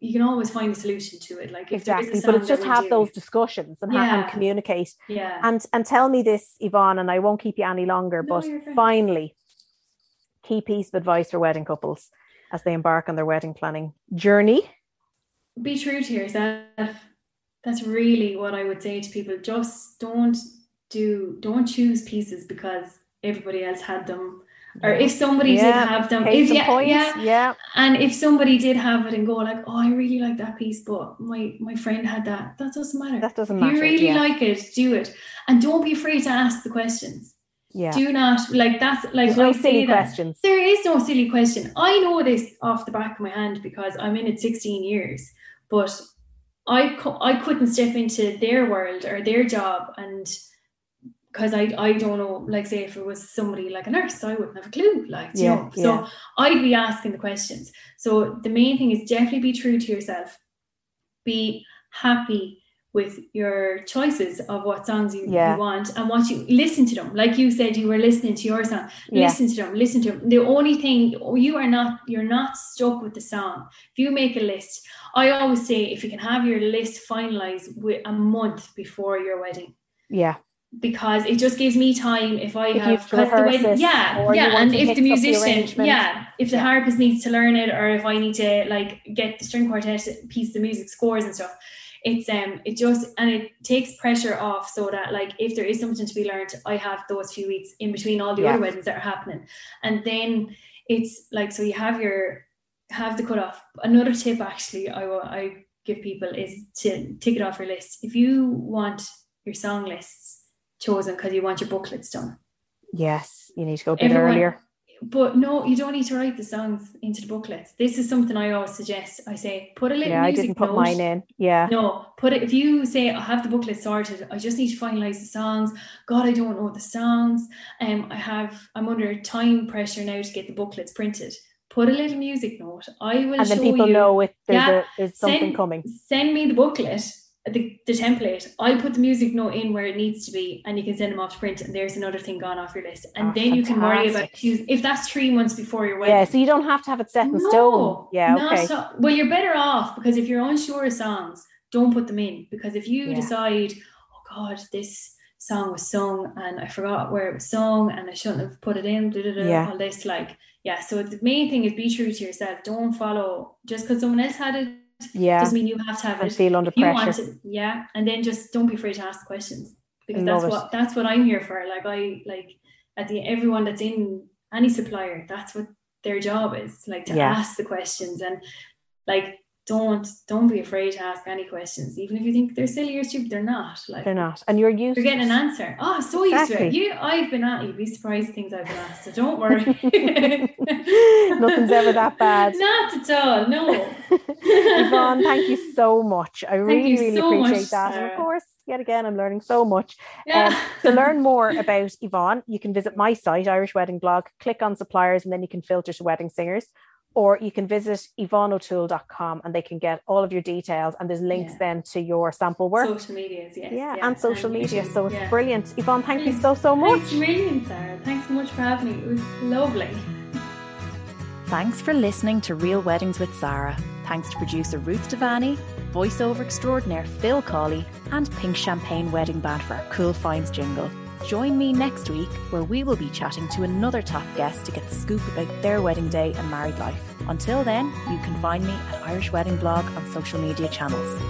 you 0.00 0.12
can 0.14 0.22
always 0.22 0.48
find 0.50 0.72
a 0.72 0.74
solution 0.74 1.18
to 1.20 1.38
it. 1.38 1.50
Like 1.50 1.70
if 1.70 1.84
there 1.84 2.00
is 2.00 2.06
a 2.06 2.10
exactly. 2.10 2.32
But 2.32 2.40
it's 2.40 2.48
just 2.48 2.64
have 2.64 2.84
do- 2.84 2.90
those 2.90 3.10
discussions 3.12 3.78
and, 3.82 3.92
ha- 3.92 4.22
and 4.22 4.30
communicate. 4.30 4.94
Yeah. 5.08 5.38
And 5.42 5.64
and 5.72 5.84
tell 5.84 6.08
me 6.08 6.22
this, 6.22 6.56
Yvonne, 6.58 6.98
and 6.98 7.10
I 7.10 7.18
won't 7.18 7.40
keep 7.40 7.58
you 7.58 7.64
any 7.64 7.86
longer. 7.86 8.22
No, 8.22 8.40
but 8.40 8.74
finally, 8.74 9.36
key 10.42 10.62
piece 10.62 10.88
of 10.88 10.94
advice 10.94 11.30
for 11.30 11.38
wedding 11.38 11.66
couples 11.66 12.10
as 12.50 12.62
they 12.62 12.72
embark 12.72 13.08
on 13.08 13.14
their 13.16 13.26
wedding 13.26 13.54
planning 13.54 13.92
journey. 14.14 14.62
be 15.60 15.78
true 15.78 16.02
to 16.02 16.12
yourself. 16.12 16.96
That's 17.62 17.82
really 17.82 18.36
what 18.36 18.54
I 18.54 18.64
would 18.64 18.82
say 18.82 19.00
to 19.00 19.10
people. 19.10 19.36
Just 19.36 20.00
don't 20.00 20.36
do 20.88 21.36
don't 21.40 21.66
choose 21.66 22.02
pieces 22.02 22.46
because 22.46 22.86
everybody 23.22 23.64
else 23.64 23.82
had 23.82 24.06
them. 24.06 24.42
Or 24.82 24.92
if 24.92 25.10
somebody 25.10 25.56
did 25.56 25.74
have 25.74 26.08
them, 26.08 26.24
Case 26.24 26.48
if, 26.50 26.54
yeah, 26.56 26.66
point, 26.66 26.88
yeah. 26.88 27.20
yeah, 27.20 27.54
And 27.74 27.96
if 27.96 28.12
somebody 28.14 28.56
did 28.56 28.76
have 28.76 29.06
it 29.06 29.14
and 29.14 29.26
go 29.26 29.34
like, 29.34 29.62
oh, 29.66 29.76
I 29.86 29.88
really 29.90 30.20
like 30.20 30.36
that 30.38 30.56
piece, 30.58 30.80
but 30.84 31.18
my 31.20 31.54
my 31.58 31.74
friend 31.74 32.06
had 32.06 32.24
that, 32.26 32.56
that 32.58 32.72
doesn't 32.74 32.98
matter. 33.02 33.18
that 33.20 33.34
doesn't 33.34 33.56
If 33.56 33.60
matter. 33.62 33.74
you 33.76 33.82
really 33.82 34.06
yeah. 34.06 34.20
like 34.24 34.40
it, 34.42 34.60
do 34.74 34.94
it. 34.94 35.12
And 35.48 35.60
don't 35.60 35.82
be 35.84 35.92
afraid 35.92 36.22
to 36.24 36.30
ask 36.30 36.62
the 36.62 36.70
questions. 36.70 37.34
yeah. 37.72 37.92
Do 38.00 38.12
not 38.12 38.38
like 38.62 38.74
that's 38.84 39.02
like 39.18 39.28
There's 39.28 39.36
no 39.46 39.52
silly 39.52 39.86
that. 39.86 39.96
questions. 39.96 40.38
There 40.42 40.62
is 40.72 40.80
no 40.84 40.94
silly 41.08 41.28
question. 41.36 41.62
I 41.76 41.92
know 42.04 42.22
this 42.22 42.44
off 42.62 42.86
the 42.86 42.92
back 42.92 43.12
of 43.16 43.20
my 43.26 43.30
hand 43.40 43.56
because 43.68 43.94
I'm 44.04 44.16
in 44.20 44.26
it 44.32 44.38
16 44.40 44.84
years, 44.92 45.20
but 45.68 45.92
I 46.78 46.80
co- 47.02 47.18
I 47.20 47.32
couldn't 47.44 47.68
step 47.76 47.94
into 48.02 48.22
their 48.44 48.62
world 48.70 49.02
or 49.04 49.16
their 49.22 49.42
job 49.56 49.80
and 49.96 50.26
because 51.32 51.54
I, 51.54 51.72
I 51.78 51.92
don't 51.92 52.18
know, 52.18 52.44
like 52.48 52.66
say 52.66 52.84
if 52.84 52.96
it 52.96 53.04
was 53.06 53.30
somebody 53.30 53.68
like 53.70 53.86
a 53.86 53.90
nurse, 53.90 54.24
I 54.24 54.34
wouldn't 54.34 54.56
have 54.56 54.66
a 54.66 54.70
clue. 54.70 55.06
Like, 55.08 55.30
you 55.34 55.44
Yeah, 55.44 55.54
know, 55.56 55.70
so 55.74 56.06
I'd 56.38 56.60
be 56.62 56.74
asking 56.74 57.12
the 57.12 57.18
questions. 57.18 57.72
So 57.98 58.40
the 58.42 58.48
main 58.50 58.78
thing 58.78 58.90
is 58.90 59.08
definitely 59.08 59.40
be 59.40 59.52
true 59.52 59.78
to 59.78 59.92
yourself. 59.92 60.36
Be 61.24 61.64
happy 61.90 62.62
with 62.92 63.20
your 63.32 63.84
choices 63.84 64.40
of 64.40 64.64
what 64.64 64.84
songs 64.84 65.14
you, 65.14 65.24
Yeah. 65.28 65.52
you 65.52 65.58
want 65.60 65.96
and 65.96 66.08
what 66.08 66.28
you 66.28 66.38
listen 66.48 66.84
to 66.86 66.94
them. 66.96 67.14
Like 67.14 67.38
you 67.38 67.48
said, 67.52 67.76
you 67.76 67.86
were 67.86 67.98
listening 67.98 68.34
to 68.34 68.42
your 68.48 68.64
song 68.64 68.90
Yeah. 69.12 69.26
listen 69.28 69.46
to 69.48 69.54
them 69.54 69.74
listen 69.74 70.02
to 70.02 70.10
them 70.10 70.28
the 70.28 70.38
only 70.38 70.74
thing 70.82 71.14
you 71.46 71.56
are 71.56 71.68
not 71.68 72.00
you're 72.08 72.24
not 72.38 72.56
stuck 72.56 73.00
with 73.02 73.14
the 73.14 73.20
song 73.20 73.68
if 73.92 73.98
you 74.02 74.10
make 74.10 74.34
a 74.36 74.40
list 74.40 74.74
i 75.14 75.30
always 75.30 75.64
say 75.66 75.80
if 75.94 76.02
you 76.02 76.10
can 76.10 76.18
have 76.18 76.44
your 76.50 76.60
list 76.60 77.08
finalized 77.08 77.68
with 77.76 78.00
a 78.06 78.12
month 78.12 78.62
before 78.74 79.16
your 79.26 79.40
wedding 79.40 79.70
Yeah, 80.08 80.34
because 80.78 81.24
it 81.26 81.36
just 81.36 81.58
gives 81.58 81.76
me 81.76 81.92
time 81.92 82.38
if 82.38 82.56
I 82.56 82.68
if 82.68 82.82
have 82.82 83.10
because 83.10 83.30
the 83.30 83.42
way 83.42 83.74
yeah 83.76 84.32
yeah 84.32 84.58
and 84.58 84.72
if 84.72 84.94
the 84.94 85.02
musician 85.02 85.66
the 85.76 85.84
yeah 85.84 86.26
if 86.38 86.50
the 86.50 86.56
yeah. 86.56 86.62
harpist 86.62 86.96
needs 86.96 87.24
to 87.24 87.30
learn 87.30 87.56
it 87.56 87.70
or 87.70 87.88
if 87.88 88.04
I 88.04 88.18
need 88.18 88.34
to 88.34 88.66
like 88.68 89.02
get 89.14 89.38
the 89.38 89.44
string 89.44 89.68
quartet 89.68 90.06
piece 90.28 90.52
the 90.52 90.60
music 90.60 90.88
scores 90.88 91.24
and 91.24 91.34
stuff 91.34 91.56
it's 92.04 92.28
um 92.28 92.60
it 92.64 92.76
just 92.76 93.10
and 93.18 93.30
it 93.30 93.50
takes 93.64 93.96
pressure 93.96 94.38
off 94.38 94.70
so 94.70 94.88
that 94.92 95.12
like 95.12 95.32
if 95.40 95.56
there 95.56 95.64
is 95.64 95.80
something 95.80 96.06
to 96.06 96.14
be 96.14 96.24
learned 96.24 96.54
I 96.64 96.76
have 96.76 97.02
those 97.08 97.32
few 97.32 97.48
weeks 97.48 97.70
in 97.80 97.90
between 97.90 98.20
all 98.20 98.36
the 98.36 98.42
yeah. 98.42 98.50
other 98.50 98.60
weddings 98.60 98.84
that 98.84 98.96
are 98.96 99.00
happening 99.00 99.46
and 99.82 100.04
then 100.04 100.54
it's 100.88 101.26
like 101.32 101.50
so 101.50 101.64
you 101.64 101.72
have 101.72 102.00
your 102.00 102.46
have 102.90 103.16
the 103.16 103.24
cutoff 103.24 103.60
another 103.82 104.14
tip 104.14 104.40
actually 104.40 104.88
I 104.88 105.04
I 105.04 105.64
give 105.84 106.00
people 106.00 106.28
is 106.28 106.66
to 106.76 107.14
take 107.14 107.34
it 107.34 107.42
off 107.42 107.58
your 107.58 107.66
list 107.66 107.98
if 108.02 108.14
you 108.14 108.46
want 108.46 109.02
your 109.44 109.54
song 109.54 109.84
lists 109.84 110.29
chosen 110.80 111.14
because 111.14 111.32
you 111.32 111.42
want 111.42 111.60
your 111.60 111.70
booklets 111.70 112.10
done. 112.10 112.38
Yes, 112.92 113.52
you 113.56 113.64
need 113.64 113.78
to 113.78 113.84
go 113.84 113.92
a 113.92 113.96
bit 113.96 114.10
Everyone, 114.10 114.30
earlier. 114.30 114.60
But 115.02 115.36
no, 115.36 115.64
you 115.64 115.76
don't 115.76 115.92
need 115.92 116.06
to 116.06 116.16
write 116.16 116.36
the 116.36 116.44
songs 116.44 116.94
into 117.00 117.22
the 117.22 117.26
booklets. 117.26 117.72
This 117.78 117.96
is 117.96 118.08
something 118.08 118.36
I 118.36 118.50
always 118.50 118.74
suggest. 118.74 119.20
I 119.26 119.34
say 119.34 119.72
put 119.76 119.92
a 119.92 119.94
little. 119.94 120.08
Music 120.08 120.16
note. 120.16 120.22
Yeah, 120.22 120.26
I 120.26 120.32
didn't 120.32 120.54
put 120.56 120.70
note. 120.70 120.76
mine 120.76 121.00
in. 121.00 121.22
Yeah. 121.38 121.68
No, 121.70 122.06
put 122.18 122.32
it. 122.34 122.42
If 122.42 122.52
you 122.52 122.84
say 122.84 123.10
I 123.10 123.20
have 123.20 123.42
the 123.42 123.48
booklet 123.48 123.80
sorted, 123.80 124.26
I 124.30 124.36
just 124.38 124.58
need 124.58 124.76
to 124.76 124.84
finalize 124.84 125.20
the 125.20 125.26
songs. 125.26 125.72
God, 126.06 126.26
I 126.26 126.32
don't 126.32 126.56
know 126.56 126.70
the 126.70 126.80
songs. 126.80 127.48
Um, 127.80 128.08
I 128.10 128.16
have. 128.16 128.60
I'm 128.74 128.88
under 128.88 129.18
time 129.20 129.68
pressure 129.68 130.04
now 130.04 130.20
to 130.20 130.32
get 130.32 130.46
the 130.48 130.52
booklets 130.52 130.92
printed 130.92 131.34
put 131.70 131.88
a 131.88 131.92
little 131.92 132.18
music 132.18 132.60
note. 132.60 132.84
I 133.00 133.24
will. 133.26 133.40
And 133.40 133.48
then 133.48 133.60
people 133.60 133.86
you, 133.86 133.92
know 133.92 134.20
if 134.20 134.32
there's, 134.46 134.56
yeah, 134.56 134.80
a, 134.80 134.84
there's 134.98 135.16
something 135.16 135.40
send, 135.40 135.56
coming. 135.56 135.84
Send 136.06 136.34
me 136.34 136.46
the 136.46 136.54
booklet 136.54 137.00
the, 137.48 137.78
the 137.86 137.94
template, 137.94 138.52
I'll 138.58 138.80
put 138.80 138.94
the 138.94 139.00
music 139.00 139.34
note 139.34 139.54
in 139.54 139.72
where 139.72 139.86
it 139.86 139.96
needs 139.96 140.26
to 140.26 140.32
be, 140.32 140.62
and 140.66 140.76
you 140.76 140.84
can 140.84 140.96
send 140.96 141.12
them 141.12 141.20
off 141.20 141.32
to 141.32 141.38
print, 141.38 141.62
and 141.62 141.74
there's 141.74 141.96
another 141.96 142.18
thing 142.18 142.38
gone 142.38 142.58
off 142.58 142.74
your 142.74 142.84
list. 142.84 143.06
And 143.16 143.28
oh, 143.28 143.32
then 143.34 143.50
fantastic. 143.50 143.56
you 143.56 143.64
can 143.64 143.82
worry 143.82 144.10
about 144.10 144.32
choose 144.34 144.60
if 144.68 144.82
that's 144.82 145.08
three 145.08 145.30
months 145.30 145.54
before 145.54 145.86
your 145.86 145.98
wedding. 145.98 146.16
Yeah, 146.16 146.24
so 146.24 146.36
you 146.36 146.46
don't 146.46 146.64
have 146.64 146.82
to 146.84 146.90
have 146.90 147.00
it 147.00 147.10
set 147.10 147.26
in 147.26 147.32
no, 147.32 147.48
stone. 147.48 148.06
Yeah, 148.12 148.36
okay. 148.52 148.66
So, 148.66 148.88
well, 148.98 149.14
you're 149.14 149.30
better 149.30 149.54
off 149.56 149.94
because 149.94 150.18
if 150.18 150.28
you're 150.28 150.44
unsure 150.44 150.84
of 150.84 150.92
songs, 150.92 151.46
don't 151.72 151.94
put 151.94 152.06
them 152.06 152.18
in 152.18 152.46
because 152.50 152.74
if 152.74 152.86
you 152.86 153.06
yeah. 153.06 153.14
decide, 153.14 153.72
oh 153.72 154.22
God, 154.28 154.60
this 154.70 155.16
song 155.38 155.72
was 155.72 155.88
sung 155.88 156.32
and 156.36 156.60
I 156.60 156.68
forgot 156.68 157.10
where 157.10 157.30
it 157.30 157.34
was 157.34 157.48
sung 157.48 157.90
and 157.90 158.10
I 158.10 158.12
shouldn't 158.12 158.40
have 158.40 158.60
put 158.60 158.76
it 158.76 158.84
in, 158.84 159.12
yeah. 159.12 159.70
all 159.70 159.78
this 159.78 160.04
like 160.04 160.36
yeah. 160.62 160.80
So 160.80 161.02
the 161.02 161.18
main 161.22 161.48
thing 161.48 161.64
is 161.64 161.72
be 161.72 161.94
true 161.94 162.12
to 162.12 162.24
yourself. 162.24 162.62
Don't 162.64 162.92
follow 162.92 163.56
just 163.64 163.88
because 163.88 164.02
someone 164.02 164.20
else 164.20 164.36
had 164.36 164.56
it 164.56 164.68
yeah. 165.14 165.40
Doesn't 165.40 165.54
mean 165.54 165.66
you 165.66 165.78
have 165.86 166.00
to 166.00 166.06
have 166.06 166.20
and 166.20 166.30
it. 166.30 166.34
feel 166.34 166.56
under 166.56 166.70
pressure 166.70 166.88
you 166.88 166.94
want 166.94 167.18
it, 167.18 167.34
yeah. 167.44 167.86
And 167.94 168.06
then 168.06 168.22
just 168.22 168.52
don't 168.52 168.66
be 168.66 168.74
afraid 168.74 168.94
to 168.94 169.04
ask 169.04 169.26
questions. 169.26 169.76
Because 170.06 170.24
that's 170.24 170.44
it. 170.44 170.50
what 170.50 170.72
that's 170.72 170.96
what 170.96 171.06
i'm 171.06 171.24
here 171.24 171.40
for. 171.40 171.64
Like 171.68 171.86
i 171.86 172.22
like 172.26 172.56
at 172.96 173.08
the 173.08 173.24
everyone 173.24 173.64
that's 173.64 173.80
in 173.80 174.26
any 174.52 174.68
supplier 174.68 175.24
that's 175.28 175.54
what 175.54 175.68
their 176.02 176.18
job 176.18 176.56
is 176.56 176.84
like 176.88 177.04
to 177.06 177.14
yeah. 177.14 177.30
ask 177.30 177.56
the 177.56 177.64
questions. 177.64 178.20
And 178.20 178.42
like 179.06 179.38
don't 179.66 180.06
don't 180.26 180.48
be 180.48 180.60
afraid 180.60 180.92
to 180.92 181.02
ask 181.02 181.26
any 181.26 181.44
questions, 181.44 181.98
even 181.98 182.16
if 182.16 182.22
you 182.22 182.32
think 182.32 182.54
they're 182.54 182.66
silly 182.66 182.98
or 182.98 183.04
stupid. 183.04 183.30
They're 183.30 183.42
not. 183.42 183.80
Like 183.88 184.04
they're 184.04 184.14
not, 184.14 184.42
and 184.48 184.58
you're 184.58 184.70
used. 184.70 184.96
You're 184.96 185.04
getting 185.04 185.22
an 185.22 185.30
answer. 185.30 185.76
Oh, 185.78 185.94
I'm 185.94 186.02
so 186.02 186.24
exactly. 186.24 186.32
used 186.32 186.58
to 186.58 186.66
it. 186.66 186.74
You, 186.74 186.92
I've 187.00 187.30
been 187.30 187.44
at. 187.44 187.64
You'd 187.64 187.76
be 187.76 187.86
surprised 187.86 188.34
things 188.34 188.52
I've 188.52 188.66
been 188.66 188.76
asked. 188.76 189.04
So 189.04 189.12
don't 189.12 189.38
worry. 189.44 189.64
Nothing's 191.40 191.70
ever 191.70 191.92
that 191.92 192.16
bad. 192.18 192.54
Not 192.56 193.10
at 193.10 193.10
all. 193.10 193.48
No. 193.48 193.94
Yvonne, 194.42 195.22
thank 195.22 195.48
you 195.48 195.72
so 195.74 196.02
much. 196.02 196.42
I 196.48 196.54
really, 196.56 196.94
really 196.94 197.16
so 197.16 197.28
appreciate 197.28 197.60
much, 197.60 197.70
that. 197.70 197.92
Sarah. 197.92 198.04
And 198.04 198.12
of 198.12 198.16
course, 198.18 198.44
yet 198.66 198.80
again, 198.80 199.06
I'm 199.06 199.16
learning 199.16 199.42
so 199.42 199.64
much. 199.64 199.96
Yeah. 200.26 200.48
Um, 200.48 200.56
to 200.82 200.90
learn 200.90 201.22
more 201.22 201.50
about 201.50 201.92
Yvonne, 202.00 202.42
you 202.46 202.58
can 202.58 202.72
visit 202.72 202.96
my 202.96 203.12
site, 203.12 203.46
Irish 203.46 203.74
Wedding 203.74 203.98
Blog. 203.98 204.26
Click 204.40 204.62
on 204.62 204.74
suppliers, 204.74 205.24
and 205.24 205.32
then 205.32 205.42
you 205.42 205.48
can 205.48 205.62
filter 205.62 205.92
to 205.92 206.02
wedding 206.02 206.28
singers 206.28 206.66
or 207.14 207.38
you 207.40 207.50
can 207.50 207.66
visit 207.66 208.06
yvonneotoole.com 208.18 209.42
and 209.44 209.54
they 209.54 209.62
can 209.62 209.78
get 209.78 210.02
all 210.06 210.22
of 210.22 210.32
your 210.32 210.42
details 210.42 210.94
and 210.98 211.10
there's 211.10 211.20
links 211.20 211.52
yeah. 211.52 211.58
then 211.58 211.82
to 211.82 212.00
your 212.00 212.30
sample 212.32 212.68
work. 212.68 212.88
Social 212.88 213.14
medias, 213.14 213.56
yes. 213.56 213.72
Yeah, 213.72 213.96
yeah. 213.96 214.06
and 214.06 214.18
social 214.18 214.50
and 214.52 214.60
media. 214.60 214.84
So 214.84 215.06
it's 215.06 215.14
yeah. 215.14 215.28
brilliant. 215.28 215.74
Yvonne, 215.76 216.02
thank 216.02 216.18
brilliant. 216.18 216.36
you 216.36 216.42
so, 216.42 216.54
so 216.54 216.76
much. 216.76 217.00
Thanks 217.00 217.14
brilliant, 217.14 217.66
Sarah. 217.66 218.00
Thanks 218.04 218.28
so 218.28 218.34
much 218.34 218.50
for 218.50 218.62
having 218.62 218.86
me. 218.86 219.02
It 219.02 219.06
was 219.06 219.42
lovely. 219.42 219.88
Thanks 221.46 221.80
for 221.80 221.92
listening 221.92 222.40
to 222.42 222.54
Real 222.54 222.80
Weddings 222.80 223.18
with 223.18 223.34
Sarah. 223.34 223.76
Thanks 224.06 224.30
to 224.30 224.36
producer 224.36 224.78
Ruth 224.78 225.08
Devani, 225.08 225.58
voiceover 225.92 226.40
extraordinaire 226.40 227.04
Phil 227.04 227.42
Cawley, 227.42 227.84
and 228.12 228.30
Pink 228.36 228.56
Champagne 228.56 229.10
Wedding 229.10 229.40
Band 229.40 229.62
for 229.62 229.74
our 229.74 229.84
Cool 229.90 230.12
Finds 230.12 230.50
jingle. 230.50 230.88
Join 231.26 231.58
me 231.58 231.72
next 231.72 232.10
week 232.10 232.30
where 232.50 232.64
we 232.64 232.82
will 232.82 232.96
be 232.96 233.10
chatting 233.10 233.46
to 233.48 233.62
another 233.62 234.02
top 234.02 234.24
guest 234.36 234.64
to 234.66 234.72
get 234.72 234.88
the 234.88 234.94
scoop 234.94 235.20
about 235.28 235.62
their 235.62 235.82
wedding 235.82 236.08
day 236.08 236.32
and 236.34 236.50
married 236.50 236.78
life. 236.78 237.02
Until 237.28 237.62
then, 237.62 237.86
you 238.10 238.18
can 238.18 238.40
find 238.40 238.66
me 238.66 238.72
at 238.72 239.02
Irish 239.06 239.30
Wedding 239.30 239.56
Blog 239.56 239.84
on 239.84 240.06
social 240.10 240.40
media 240.40 240.68
channels. 240.68 241.20